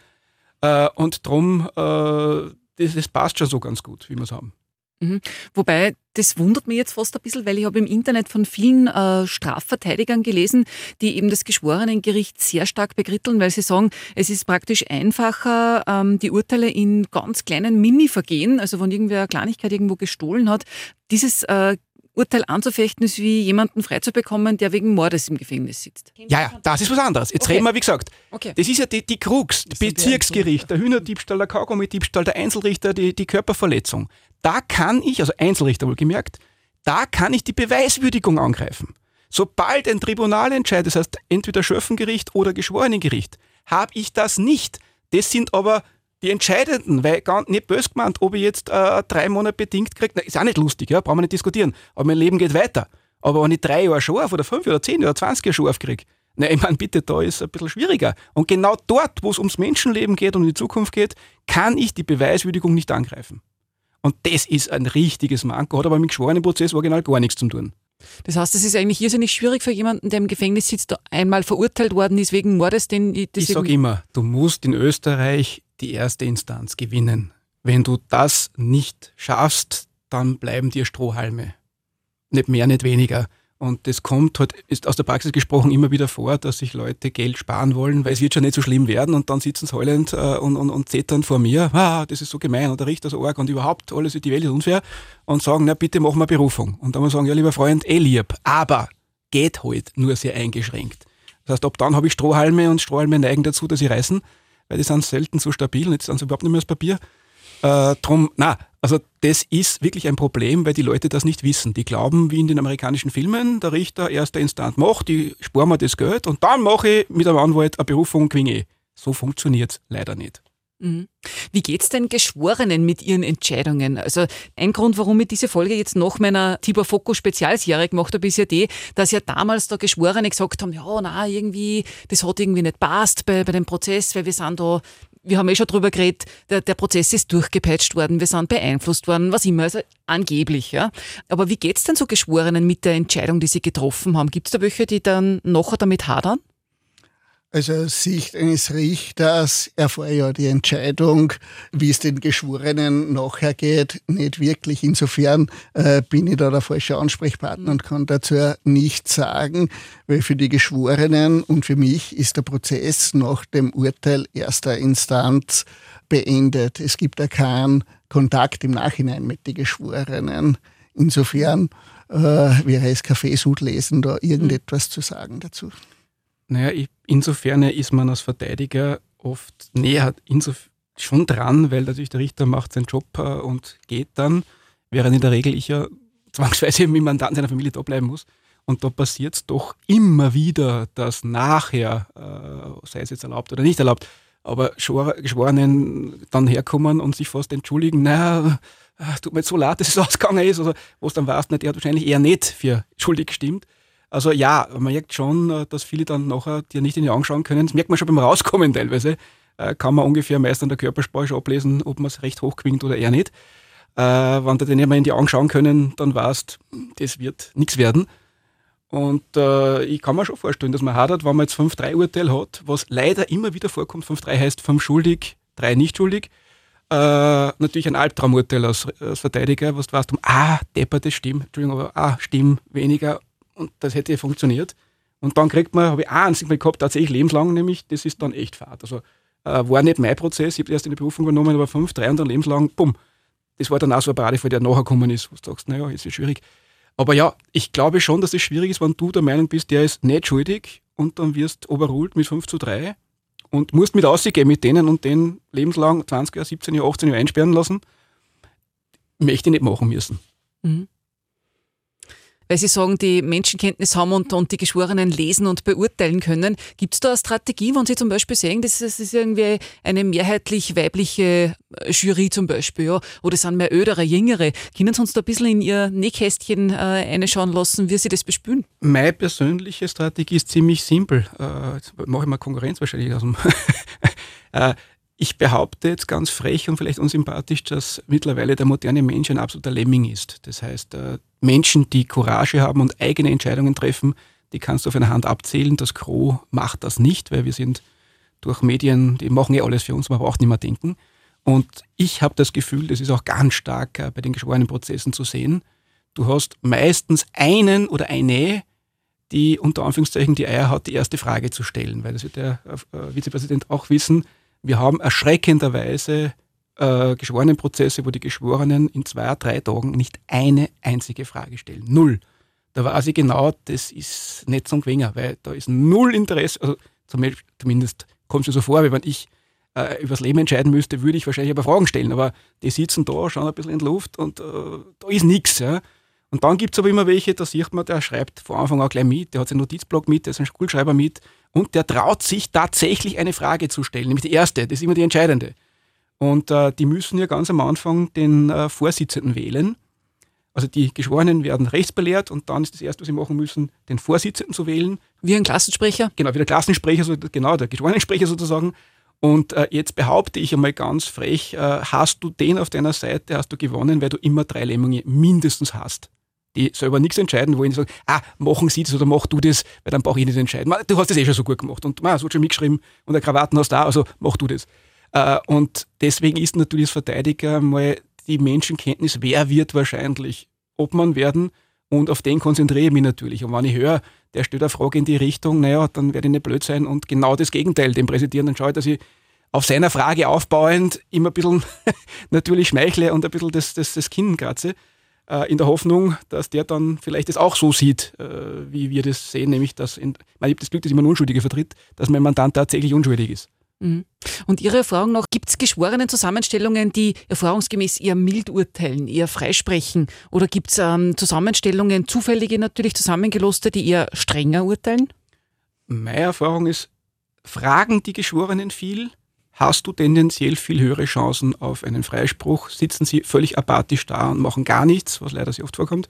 [0.60, 4.52] Äh, und darum, äh, das, das passt schon so ganz gut, wie wir es haben.
[5.00, 5.20] Mhm.
[5.54, 8.88] Wobei, das wundert mich jetzt fast ein bisschen, weil ich habe im Internet von vielen
[8.88, 10.64] äh, Strafverteidigern gelesen,
[11.00, 16.18] die eben das Geschworenengericht sehr stark begritteln, weil sie sagen, es ist praktisch einfacher, ähm,
[16.18, 20.64] die Urteile in ganz kleinen Mini-Vergehen, also wenn irgendwer eine Kleinigkeit irgendwo gestohlen hat,
[21.10, 21.76] dieses äh,
[22.18, 26.12] Urteil anzufechten ist, wie jemanden freizubekommen, der wegen Mordes im Gefängnis sitzt.
[26.16, 27.32] Ja, ja, das ist was anderes.
[27.32, 27.54] Jetzt okay.
[27.54, 28.52] reden wir, wie gesagt, okay.
[28.56, 33.14] das ist ja die, die Krux, das Bezirksgericht, der Hühnerdiebstahl, der Kaugummi-Diebstahl, der Einzelrichter, die,
[33.14, 34.08] die Körperverletzung.
[34.42, 36.38] Da kann ich, also Einzelrichter wohlgemerkt,
[36.84, 38.94] da kann ich die Beweiswürdigung angreifen.
[39.30, 44.78] Sobald ein Tribunal entscheidet, das heißt entweder Schöffengericht oder Geschworenengericht, habe ich das nicht.
[45.10, 45.82] Das sind aber
[46.22, 50.18] die Entscheidenden, weil gar nicht böse gemeint, ob ich jetzt äh, drei Monate bedingt kriege,
[50.20, 51.74] ist auch nicht lustig, ja, brauchen wir nicht diskutieren.
[51.94, 52.88] Aber mein Leben geht weiter.
[53.20, 56.04] Aber wenn ich drei Jahre Schorf oder fünf oder zehn oder zwanzig Jahre Schorf kriege,
[56.36, 58.14] na, ich meine, bitte, da ist es ein bisschen schwieriger.
[58.32, 61.14] Und genau dort, wo es ums Menschenleben geht und um die Zukunft geht,
[61.48, 63.42] kann ich die Beweiswürdigung nicht angreifen.
[64.02, 67.48] Und das ist ein richtiges Manko, hat aber mit dem Prozess original gar nichts zu
[67.48, 67.72] tun.
[68.24, 71.94] Das heißt, es ist eigentlich irrsinnig schwierig für jemanden, der im Gefängnis sitzt, einmal verurteilt
[71.94, 72.86] worden ist wegen Mordes.
[72.88, 77.32] Den, ich sage immer, du musst in Österreich die erste Instanz gewinnen.
[77.62, 81.54] Wenn du das nicht schaffst, dann bleiben dir Strohhalme.
[82.30, 83.26] Nicht mehr, nicht weniger.
[83.58, 87.10] Und das kommt halt, ist aus der Praxis gesprochen immer wieder vor, dass sich Leute
[87.10, 89.74] Geld sparen wollen, weil es wird schon nicht so schlimm werden und dann sitzen sie
[89.74, 92.86] heulend äh, und, und, und zetern vor mir, ah, das ist so gemein und der
[92.86, 94.80] Richter so arg und überhaupt alles, die Welt ist unfair
[95.24, 96.74] und sagen, na bitte machen wir Berufung.
[96.80, 98.88] Und dann muss man sagen, ja lieber Freund, eh lieb, aber
[99.32, 101.04] geht halt nur sehr eingeschränkt.
[101.44, 104.22] Das heißt, ab dann habe ich Strohhalme und Strohhalme neigen dazu, dass sie reißen
[104.68, 106.98] weil die sind selten so stabil und jetzt sind sie überhaupt nicht mehr das Papier.
[107.62, 111.74] Äh, drum, na, also das ist wirklich ein Problem, weil die Leute das nicht wissen.
[111.74, 115.78] Die glauben, wie in den amerikanischen Filmen, der Richter erster Instant macht, die sparen mir
[115.78, 119.80] das Geld und dann mache ich mit einem Anwalt eine Berufung, gewinne So funktioniert es
[119.88, 120.42] leider nicht.
[120.80, 121.08] Mhm.
[121.50, 123.98] Wie geht's denn Geschworenen mit ihren Entscheidungen?
[123.98, 128.26] Also ein Grund, warum ich diese Folge jetzt nach meiner Tibor Foko Spezialserie gemacht habe,
[128.28, 132.38] ist ja die, dass ja damals da Geschworene gesagt haben, ja, na, irgendwie, das hat
[132.38, 134.80] irgendwie nicht passt bei, bei dem Prozess, weil wir sind da,
[135.28, 139.06] wir haben eh schon drüber geredet, der, der Prozess ist durchgepeitscht worden, wir sind beeinflusst
[139.06, 140.90] worden, was immer, also angeblich, ja.
[141.28, 144.30] Aber wie geht's denn so Geschworenen mit der Entscheidung, die sie getroffen haben?
[144.30, 146.38] Gibt's da welche, die dann nachher damit hadern?
[147.50, 151.32] Also aus Sicht eines Richters erfahre ja die Entscheidung,
[151.72, 154.84] wie es den Geschworenen nachher geht, nicht wirklich.
[154.84, 159.70] Insofern äh, bin ich da der falsche Ansprechpartner und kann dazu nichts sagen,
[160.06, 165.64] weil für die Geschworenen und für mich ist der Prozess nach dem Urteil erster Instanz
[166.10, 166.80] beendet.
[166.80, 170.58] Es gibt ja keinen Kontakt im Nachhinein mit den Geschworenen.
[170.92, 171.70] Insofern
[172.10, 175.70] äh, wäre es Kaffeesud lesen, da irgendetwas zu sagen dazu.
[176.48, 180.14] Naja, insofern ist man als Verteidiger oft näher
[180.96, 184.42] schon dran, weil natürlich der Richter macht seinen Job äh, und geht dann,
[184.90, 185.86] während in der Regel ich ja
[186.32, 188.26] zwangsweise mit Mandanten seiner Familie da bleiben muss.
[188.64, 193.62] Und da passiert es doch immer wieder, dass nachher, äh, sei es jetzt erlaubt oder
[193.62, 194.06] nicht erlaubt,
[194.42, 198.58] aber Geschworenen dann herkommen und sich fast entschuldigen, naja,
[198.98, 201.50] äh, tut mir jetzt so leid, dass es ausgegangen ist, also wo es dann weißt,
[201.50, 203.66] der hat wahrscheinlich eher nicht für schuldig gestimmt.
[204.10, 207.24] Also ja, man merkt schon, äh, dass viele dann nachher dir nicht in die Augen
[207.24, 207.66] schauen können.
[207.66, 209.16] Das merkt man schon beim Rauskommen teilweise.
[209.58, 212.96] Äh, kann man ungefähr meist an der Körpersprache ablesen, ob man es recht hochquinkt oder
[212.96, 213.32] eher nicht.
[213.96, 216.58] Äh, wenn du den immer in die Augen schauen können, dann weißt,
[216.96, 218.06] das wird nichts werden.
[218.90, 222.62] Und äh, ich kann mir schon vorstellen, dass man hadert, wenn man jetzt 5-3-Urteil hat,
[222.64, 224.06] was leider immer wieder vorkommt.
[224.06, 226.30] 5-3 heißt 5 schuldig, 3 nicht schuldig.
[226.90, 231.44] Äh, natürlich ein Albtraumurteil als, als Verteidiger, was du weißt, um, ah, Depper, das stimmt,
[231.44, 233.20] Entschuldigung, aber ah, stimmt, weniger
[233.58, 234.74] und das hätte funktioniert.
[235.20, 238.32] Und dann kriegt man, habe ich auch eins gehabt, tatsächlich lebenslang, nämlich, das ist dann
[238.32, 238.82] echt fad.
[238.82, 238.98] Also
[239.44, 242.10] äh, war nicht mein Prozess, ich habe erst in die Berufung genommen, aber 5, 3
[242.10, 242.94] und dann lebenslang, bumm.
[243.58, 245.90] Das war dann auch so ein Paradefall, der nachher gekommen ist, wo du sagst, naja,
[245.90, 246.40] jetzt ist schwierig.
[246.96, 249.82] Aber ja, ich glaube schon, dass es schwierig ist, wenn du der Meinung bist, der
[249.82, 252.94] ist nicht schuldig und dann wirst overruled mit 5 zu 3
[253.50, 257.20] und musst mit ausgehen mit denen und den lebenslang 20 Jahre, 17 Jahre, 18 Jahre
[257.20, 257.80] einsperren lassen.
[259.18, 260.20] Möchte ich nicht machen müssen.
[260.62, 260.86] Mhm
[262.48, 266.56] weil Sie sagen, die Menschenkenntnis haben und, und die Geschworenen lesen und beurteilen können.
[266.76, 270.76] Gibt es da eine Strategie, wenn Sie zum Beispiel sehen, das ist, irgendwie eine mehrheitlich
[270.76, 275.12] weibliche äh, Jury zum Beispiel, ja, oder es sind mehr ödere, jüngere, können Sie uns
[275.12, 278.64] da ein bisschen in Ihr Nähkästchen äh, reinschauen lassen, wie Sie das bespüren?
[278.80, 281.26] Meine persönliche Strategie ist ziemlich simpel.
[281.38, 283.36] Äh, jetzt mache ich mal Konkurrenz wahrscheinlich aus dem
[284.52, 284.74] äh,
[285.20, 289.72] ich behaupte jetzt ganz frech und vielleicht unsympathisch, dass mittlerweile der moderne Mensch ein absoluter
[289.72, 290.46] Lemming ist.
[290.46, 294.14] Das heißt, äh, Menschen, die Courage haben und eigene Entscheidungen treffen,
[294.52, 295.76] die kannst du auf einer Hand abzählen.
[295.76, 297.82] Das Gros macht das nicht, weil wir sind
[298.40, 300.96] durch Medien, die machen eh alles für uns, man braucht nicht mehr denken.
[301.42, 301.66] Und
[301.96, 305.24] ich habe das Gefühl, das ist auch ganz stark äh, bei den geschworenen Prozessen zu
[305.24, 305.62] sehen.
[306.14, 308.62] Du hast meistens einen oder eine,
[309.32, 312.60] die unter Anführungszeichen die Eier hat, die erste Frage zu stellen, weil das wird der
[312.92, 314.24] äh, Vizepräsident auch wissen
[314.68, 316.34] wir haben erschreckenderweise
[316.76, 321.84] äh, Geschworenenprozesse, wo die Geschworenen in zwei, drei Tagen nicht eine einzige Frage stellen.
[321.88, 322.20] Null.
[322.74, 326.76] Da weiß ich genau, das ist nicht zum Gewinnen, weil da ist null Interesse, also
[327.06, 329.26] zumindest kommt es mir so vor, wie wenn ich
[329.74, 332.12] äh, übers Leben entscheiden müsste, würde ich wahrscheinlich aber Fragen stellen.
[332.12, 334.44] Aber die sitzen da, schauen ein bisschen in die Luft und äh,
[334.98, 335.60] da ist nichts.
[335.60, 335.80] Ja.
[336.30, 338.90] Und dann gibt es aber immer welche, da sieht man, der schreibt von Anfang an
[338.90, 341.20] gleich mit, der hat seinen Notizblock mit, der ist ein Schulschreiber mit
[341.52, 344.94] und der traut sich tatsächlich eine Frage zu stellen, nämlich die erste, das ist immer
[344.94, 345.54] die entscheidende.
[346.18, 349.76] Und äh, die müssen ja ganz am Anfang den äh, Vorsitzenden wählen.
[350.52, 354.00] Also die Geschworenen werden rechtsbelehrt und dann ist das erste, was sie machen müssen, den
[354.00, 354.98] Vorsitzenden zu wählen.
[355.22, 356.10] Wie ein Klassensprecher?
[356.16, 358.72] Genau, wie der Klassensprecher, so, genau, der Geschworenensprecher sozusagen.
[359.20, 363.36] Und äh, jetzt behaupte ich einmal ganz frech, äh, hast du den auf deiner Seite,
[363.36, 366.10] hast du gewonnen, weil du immer drei Lähmungen mindestens hast
[366.58, 369.64] die selber nichts entscheiden, wo ich sage, ah, machen Sie das oder mach du das,
[369.84, 370.74] weil dann brauche ich nicht entscheiden.
[370.86, 373.22] Du hast das eh schon so gut gemacht und es wird schon mitgeschrieben und der
[373.22, 374.66] Krawatten hast du da, also mach du das.
[375.12, 377.96] Äh, und deswegen ist natürlich als Verteidiger mal
[378.26, 381.50] die Menschenkenntnis, wer wird wahrscheinlich Obmann werden
[381.88, 383.44] und auf den konzentriere ich mich natürlich.
[383.44, 384.02] Und wenn ich höre,
[384.34, 387.08] der stellt eine Frage in die Richtung, naja, dann werde ich nicht blöd sein und
[387.08, 388.46] genau das Gegenteil dem präsentieren.
[388.46, 388.98] Dann schaue ich, dass ich
[389.52, 391.62] auf seiner Frage aufbauend immer ein bisschen
[392.30, 394.74] natürlich schmeichle und ein bisschen das, das, das Kinn kratze.
[395.28, 399.02] Äh, in der Hoffnung, dass der dann vielleicht das auch so sieht, äh, wie wir
[399.02, 402.08] das sehen, nämlich dass, in, ich habe das Glück, dass ich einen Unschuldiger vertritt, dass
[402.08, 403.50] mein Mandant tatsächlich unschuldig ist.
[403.80, 404.06] Mhm.
[404.46, 410.06] Und Ihre Erfahrung noch, gibt es geschworenen Zusammenstellungen, die erfahrungsgemäß eher mild urteilen, eher freisprechen?
[410.30, 415.08] Oder gibt es ähm, Zusammenstellungen, zufällige natürlich zusammengeloste, die eher strenger urteilen?
[415.86, 416.88] Meine Erfahrung ist,
[417.44, 419.10] fragen die Geschworenen viel,
[419.58, 422.70] hast du tendenziell viel höhere Chancen auf einen Freispruch.
[422.70, 426.08] Sitzen sie völlig apathisch da und machen gar nichts, was leider sehr oft vorkommt,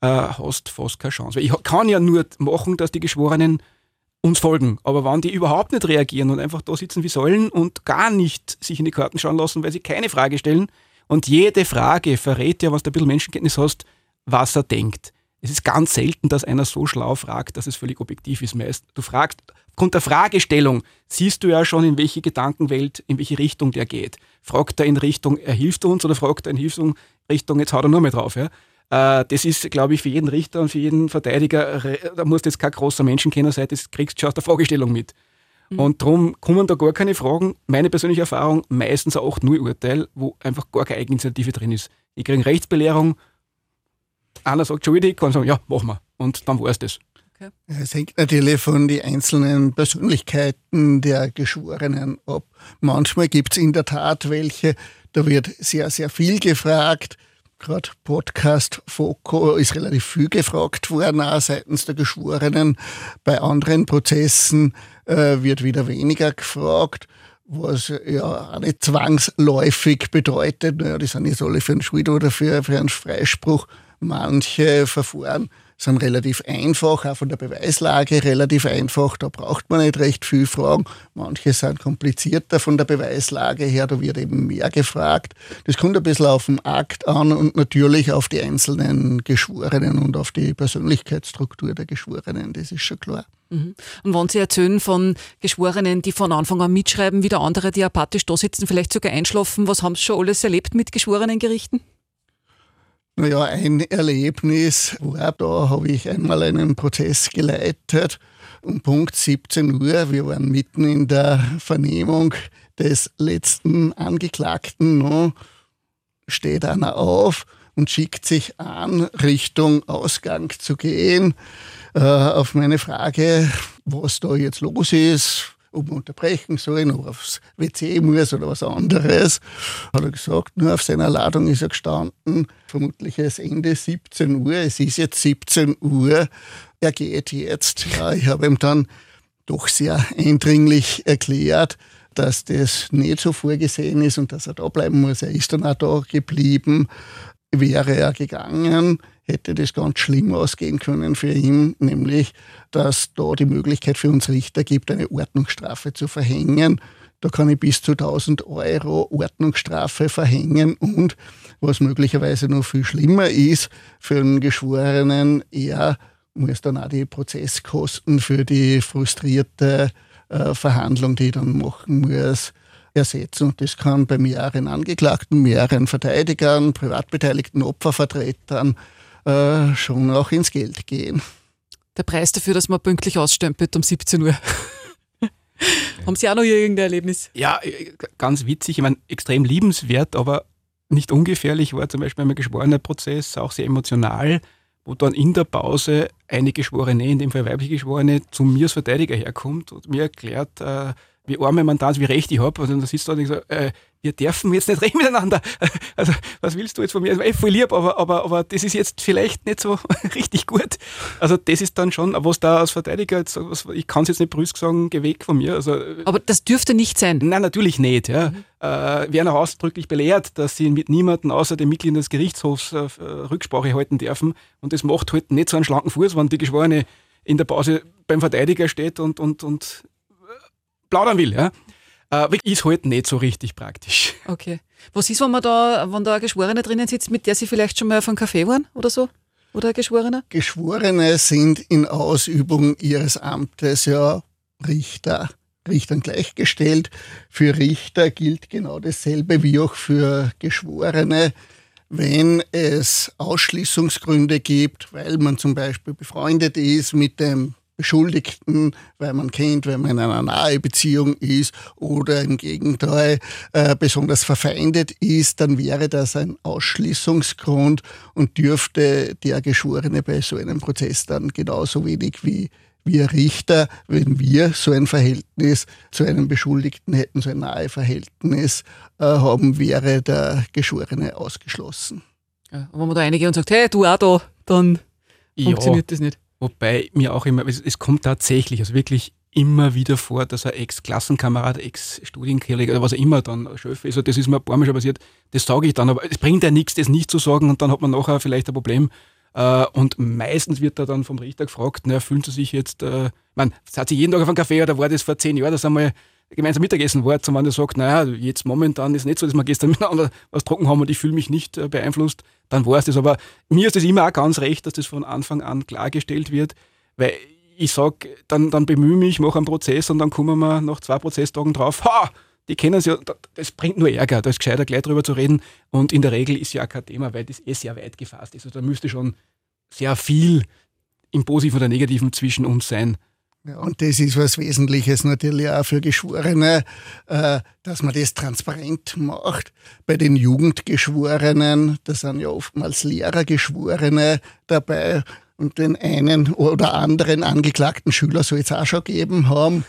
[0.00, 1.36] äh, hast fast keine Chance.
[1.36, 3.62] Weil ich kann ja nur machen, dass die Geschworenen
[4.22, 4.78] uns folgen.
[4.82, 8.62] Aber wenn die überhaupt nicht reagieren und einfach da sitzen wie sollen und gar nicht
[8.64, 10.68] sich in die Karten schauen lassen, weil sie keine Frage stellen
[11.06, 13.84] und jede Frage verrät ja, was du ein bisschen Menschenkenntnis hast,
[14.24, 15.12] was er denkt.
[15.42, 18.54] Es ist ganz selten, dass einer so schlau fragt, dass es völlig objektiv ist.
[18.54, 23.38] Meist du fragst, aufgrund der Fragestellung siehst du ja schon, in welche Gedankenwelt, in welche
[23.38, 24.16] Richtung der geht.
[24.42, 26.96] Fragt er in Richtung, er hilft uns oder fragt er in Richtung,
[27.58, 28.36] jetzt haut er nur mehr drauf.
[28.36, 28.50] Ja?
[28.90, 31.80] Äh, das ist, glaube ich, für jeden Richter und für jeden Verteidiger,
[32.14, 34.92] da musst du jetzt kein großer Menschenkenner sein, das kriegst du schon aus der Fragestellung
[34.92, 35.14] mit.
[35.70, 35.78] Mhm.
[35.78, 37.54] Und darum kommen da gar keine Fragen.
[37.66, 41.90] Meine persönliche Erfahrung, meistens ein 8-0-Urteil, wo einfach gar keine Eigeninitiative drin ist.
[42.14, 43.16] Ich kriege Rechtsbelehrung,
[44.44, 46.00] einer sagt schuldig, kann sagen, ja, machen wir.
[46.16, 46.98] Und dann war es das.
[47.34, 47.50] Okay.
[47.66, 52.44] Es hängt natürlich von den einzelnen Persönlichkeiten der Geschworenen ab.
[52.80, 54.74] Manchmal gibt es in der Tat welche,
[55.12, 57.16] da wird sehr, sehr viel gefragt.
[57.58, 62.78] Gerade Podcast Foco ist relativ viel gefragt worden, auch seitens der Geschworenen.
[63.24, 64.74] Bei anderen Prozessen
[65.04, 67.06] äh, wird wieder weniger gefragt
[67.50, 72.30] was ja auch nicht zwangsläufig bedeutet, naja, die sind jetzt alle für einen Schuld oder
[72.30, 73.66] für, für einen Freispruch.
[74.00, 79.98] Manche Verfahren sind relativ einfach, auch von der Beweislage relativ einfach, da braucht man nicht
[79.98, 80.84] recht viel Fragen.
[81.14, 85.34] Manche sind komplizierter von der Beweislage her, da wird eben mehr gefragt.
[85.64, 90.16] Das kommt ein bisschen auf den Akt an und natürlich auf die einzelnen Geschworenen und
[90.16, 93.24] auf die Persönlichkeitsstruktur der Geschworenen, das ist schon klar.
[93.48, 93.74] Mhm.
[94.02, 98.26] Und wenn Sie erzählen von Geschworenen, die von Anfang an mitschreiben, wieder andere, die apathisch
[98.26, 101.80] da sitzen, vielleicht sogar einschlafen, was haben Sie schon alles erlebt mit Geschworenengerichten?
[103.20, 108.18] Naja, ein Erlebnis war, da habe ich einmal einen Prozess geleitet
[108.62, 110.10] um Punkt 17 Uhr.
[110.10, 112.32] Wir waren mitten in der Vernehmung
[112.78, 114.96] des letzten Angeklagten.
[114.96, 115.34] No,
[116.28, 117.44] steht einer auf
[117.74, 121.34] und schickt sich an, Richtung Ausgang zu gehen.
[121.92, 123.52] Äh, auf meine Frage,
[123.84, 128.48] was da jetzt los ist, ob wir unterbrechen sollen, ob er aufs WC muss oder
[128.48, 129.40] was anderes.
[129.92, 134.54] Hat er gesagt, nur auf seiner Ladung ist er gestanden, vermutlich ist Ende 17 Uhr,
[134.54, 136.28] es ist jetzt 17 Uhr,
[136.80, 137.86] er geht jetzt.
[137.96, 138.86] Ja, ich habe ihm dann
[139.46, 141.76] doch sehr eindringlich erklärt,
[142.14, 145.22] dass das nicht so vorgesehen ist und dass er da bleiben muss.
[145.22, 146.88] Er ist dann auch da geblieben.
[147.52, 148.98] Wäre er gegangen,
[149.30, 152.32] hätte das ganz schlimm ausgehen können für ihn, nämlich,
[152.70, 156.80] dass da die Möglichkeit für uns Richter gibt, eine Ordnungsstrafe zu verhängen.
[157.20, 161.16] Da kann ich bis zu 1000 Euro Ordnungsstrafe verhängen und
[161.60, 163.68] was möglicherweise noch viel schlimmer ist,
[163.98, 165.98] für einen Geschworenen, er
[166.34, 169.90] muss dann auch die Prozesskosten für die frustrierte
[170.28, 172.52] äh, Verhandlung, die ich dann machen muss,
[172.94, 173.48] ersetzen.
[173.48, 178.76] Und das kann bei mehreren Angeklagten, mehreren Verteidigern, privatbeteiligten Opfervertretern
[179.24, 181.22] äh, schon auch ins Geld gehen.
[181.96, 184.34] Der Preis dafür, dass man pünktlich ausstempelt um 17 Uhr.
[186.06, 187.30] Haben Sie auch noch irgendein Erlebnis?
[187.34, 188.78] Ja, äh, ganz witzig.
[188.78, 190.44] Ich meine, extrem liebenswert, aber
[190.88, 194.40] nicht ungefährlich war zum Beispiel ein geschworener Prozess, auch sehr emotional,
[194.84, 198.72] wo dann in der Pause eine Geschworene, in dem Fall weibliche Geschworene, zu mir als
[198.72, 200.94] Verteidiger herkommt und mir erklärt, äh,
[201.26, 202.62] wie arme man da wie recht ich habe.
[202.62, 203.72] Und dann sitzt da und ich so, äh,
[204.02, 205.40] wir dürfen jetzt nicht reden miteinander.
[205.96, 207.10] Also, was willst du jetzt von mir?
[207.10, 209.78] Also, ey, voll lieb, aber, aber, aber das ist jetzt vielleicht nicht so
[210.14, 210.78] richtig gut.
[211.18, 213.38] Also, das ist dann schon, was da als Verteidiger jetzt,
[213.72, 215.54] ich kann es jetzt nicht brüsk sagen, geh weg von mir.
[215.54, 217.18] Also, aber das dürfte nicht sein.
[217.22, 218.08] Nein, natürlich nicht.
[218.08, 218.30] Ja.
[218.30, 218.44] Mhm.
[218.60, 222.88] Äh, werden auch ausdrücklich belehrt, dass sie mit niemandem außer den Mitgliedern des Gerichtshofs äh,
[223.00, 224.34] Rücksprache halten dürfen.
[224.60, 226.84] Und das macht halt nicht so einen schlanken Fuß, wenn die Geschworene
[227.24, 229.84] in der Pause beim Verteidiger steht und, und, und
[230.90, 231.32] plaudern will.
[231.32, 231.52] Ja?
[232.10, 234.14] Äh, ist halt nicht so richtig praktisch.
[234.26, 234.60] Okay.
[234.92, 237.78] Was ist, wenn man da, wenn da eine Geschworene drinnen sitzt, mit der Sie vielleicht
[237.78, 239.08] schon mal auf einen Kaffee waren oder so?
[239.52, 240.24] Oder ein Geschworener?
[240.28, 244.22] Geschworene sind in Ausübung ihres Amtes ja
[244.66, 245.28] Richter.
[245.68, 246.90] Richtern gleichgestellt.
[247.28, 251.32] Für Richter gilt genau dasselbe wie auch für Geschworene.
[251.88, 259.30] Wenn es Ausschließungsgründe gibt, weil man zum Beispiel befreundet ist mit dem Beschuldigten, weil man
[259.30, 263.18] kennt, wenn man in einer nahe Beziehung ist oder im Gegenteil
[263.54, 267.80] äh, besonders verfeindet ist, dann wäre das ein Ausschließungsgrund
[268.12, 272.50] und dürfte der Geschworene bei so einem Prozess dann genauso wenig wie
[272.84, 278.62] wir Richter, wenn wir so ein Verhältnis zu einem Beschuldigten hätten, so ein nahe Verhältnis
[278.98, 282.02] äh, haben, wäre der Geschworene ausgeschlossen.
[282.52, 284.80] Ja, wenn man da einige und sagt, hey, du auch da, dann
[285.34, 285.46] ja.
[285.46, 286.18] funktioniert das nicht.
[286.40, 290.54] Wobei mir auch immer, es, es kommt tatsächlich, also wirklich immer wieder vor, dass ein
[290.54, 293.96] Ex-Klassenkamerad, Ex-Studienkollege oder was auch immer dann Chef ist.
[293.96, 294.98] Also das ist mir ein paar Mal schon passiert.
[295.30, 297.70] Das sage ich dann, aber es bringt ja nichts, das nicht zu sagen und dann
[297.70, 298.90] hat man nachher vielleicht ein Problem.
[299.34, 303.10] Äh, und meistens wird er dann vom Richter gefragt, naja, fühlen Sie sich jetzt, äh,
[303.34, 305.64] man, hat sich jeden Tag auf einen Kaffee oder war das vor zehn Jahren, dass
[305.64, 305.92] einmal
[306.30, 309.44] gemeinsam Mittagessen war, zum anderen sagt, naja, jetzt momentan ist es nicht so, dass wir
[309.44, 312.84] gestern miteinander was trocken haben und ich fühle mich nicht äh, beeinflusst, dann war es
[312.84, 312.96] das.
[312.96, 313.16] Aber
[313.48, 316.54] mir ist es immer auch ganz recht, dass das von Anfang an klargestellt wird,
[316.96, 317.12] weil
[317.56, 320.98] ich sage, dann, dann bemühe mich, mache einen Prozess und dann kommen wir nach zwei
[320.98, 322.10] Prozesstagen drauf, ha,
[322.48, 322.96] die kennen es ja,
[323.34, 326.36] das bringt nur Ärger, da ist gescheiter gleich drüber zu reden und in der Regel
[326.36, 328.46] ist ja auch kein Thema, weil das eh sehr weit gefasst ist.
[328.46, 329.14] Also da müsste schon
[329.72, 330.44] sehr viel
[331.10, 332.96] im Positiven oder Negativen zwischen uns sein,
[333.44, 336.62] ja, und das ist was Wesentliches natürlich auch für Geschworene,
[337.06, 339.52] äh, dass man das transparent macht.
[339.86, 345.02] Bei den Jugendgeschworenen, da sind ja oftmals Lehrergeschworene dabei,
[345.40, 349.64] und den einen oder anderen angeklagten Schüler soll es auch schon gegeben haben.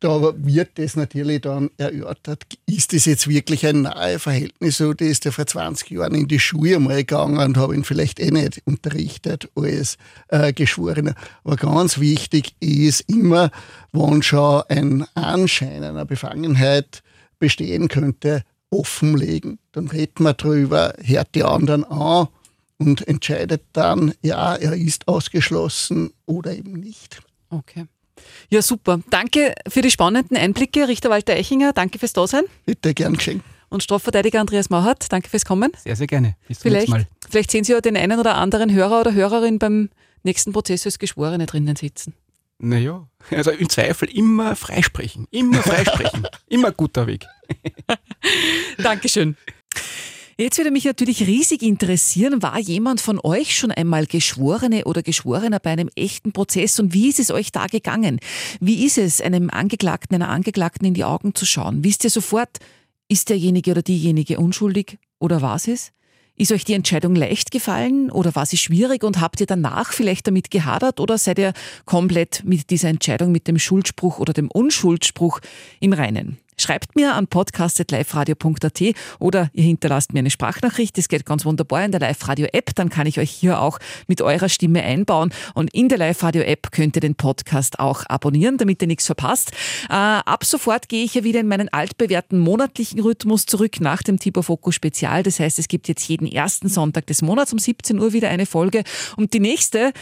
[0.00, 2.44] Da wird das natürlich dann erörtert.
[2.66, 6.38] Ist das jetzt wirklich ein nahe Verhältnis oder ist er vor 20 Jahren in die
[6.38, 9.96] Schule mal gegangen und habe ihn vielleicht eh nicht unterrichtet als
[10.28, 11.14] äh, Geschworener?
[11.44, 13.50] Aber ganz wichtig ist immer,
[13.92, 17.02] wenn schon ein Anschein einer Befangenheit
[17.38, 19.58] bestehen könnte, offenlegen.
[19.72, 22.28] Dann reden wir drüber, hört die anderen an
[22.76, 27.22] und entscheidet dann, ja, er ist ausgeschlossen oder eben nicht.
[27.48, 27.86] Okay.
[28.50, 29.00] Ja, super.
[29.10, 31.72] Danke für die spannenden Einblicke, Richter Walter Eichinger.
[31.72, 32.44] Danke fürs Dasein.
[32.64, 33.42] Bitte, gern geschehen.
[33.68, 35.72] Und Strafverteidiger Andreas Mauert, danke fürs Kommen.
[35.82, 36.36] Sehr, sehr gerne.
[36.46, 37.06] Bis zum vielleicht, Mal.
[37.28, 39.90] Vielleicht sehen Sie ja den einen oder anderen Hörer oder Hörerin beim
[40.22, 42.14] nächsten Prozess als Geschworene drinnen sitzen.
[42.58, 45.26] Naja, also im Zweifel immer freisprechen.
[45.30, 46.26] Immer freisprechen.
[46.48, 47.26] immer guter Weg.
[48.78, 49.36] Dankeschön.
[50.38, 55.60] Jetzt würde mich natürlich riesig interessieren, war jemand von euch schon einmal Geschworene oder Geschworener
[55.60, 58.20] bei einem echten Prozess und wie ist es euch da gegangen?
[58.60, 61.84] Wie ist es, einem Angeklagten, einer Angeklagten in die Augen zu schauen?
[61.84, 62.58] Wisst ihr sofort,
[63.08, 65.92] ist derjenige oder diejenige unschuldig oder was es?
[66.36, 70.26] Ist euch die Entscheidung leicht gefallen oder war sie schwierig und habt ihr danach vielleicht
[70.26, 71.54] damit gehadert oder seid ihr
[71.86, 75.40] komplett mit dieser Entscheidung, mit dem Schuldspruch oder dem Unschuldsspruch
[75.80, 76.36] im Reinen?
[76.58, 78.82] Schreibt mir an podcast.liferadio.at
[79.18, 80.96] oder ihr hinterlasst mir eine Sprachnachricht.
[80.96, 82.74] Das geht ganz wunderbar in der Live-Radio-App.
[82.74, 85.34] Dann kann ich euch hier auch mit eurer Stimme einbauen.
[85.52, 89.52] Und in der Live-Radio-App könnt ihr den Podcast auch abonnieren, damit ihr nichts verpasst.
[89.90, 94.18] Äh, ab sofort gehe ich ja wieder in meinen altbewährten monatlichen Rhythmus zurück nach dem
[94.18, 95.22] Tipo Foco Spezial.
[95.22, 98.46] Das heißt, es gibt jetzt jeden ersten Sonntag des Monats um 17 Uhr wieder eine
[98.46, 98.82] Folge.
[99.16, 99.92] Und die nächste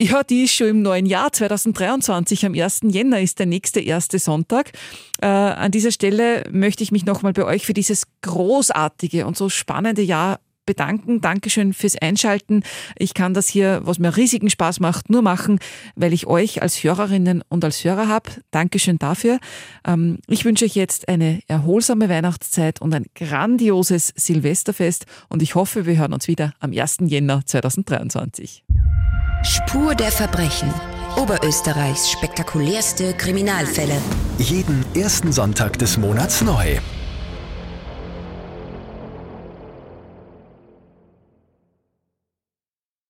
[0.00, 2.46] ja, die ist schon im neuen Jahr 2023.
[2.46, 2.80] Am 1.
[2.84, 4.72] Jänner ist der nächste erste Sonntag.
[5.20, 9.50] Äh, an dieser Stelle möchte ich mich nochmal bei euch für dieses großartige und so
[9.50, 11.20] spannende Jahr bedanken.
[11.20, 12.62] Dankeschön fürs Einschalten.
[12.96, 15.58] Ich kann das hier, was mir riesigen Spaß macht, nur machen,
[15.96, 18.30] weil ich euch als Hörerinnen und als Hörer habe.
[18.52, 19.38] Dankeschön dafür.
[19.86, 25.84] Ähm, ich wünsche euch jetzt eine erholsame Weihnachtszeit und ein grandioses Silvesterfest und ich hoffe,
[25.84, 26.98] wir hören uns wieder am 1.
[27.00, 28.64] Jänner 2023.
[29.42, 30.72] Spur der Verbrechen.
[31.16, 33.94] Oberösterreichs spektakulärste Kriminalfälle.
[34.38, 36.76] Jeden ersten Sonntag des Monats neu.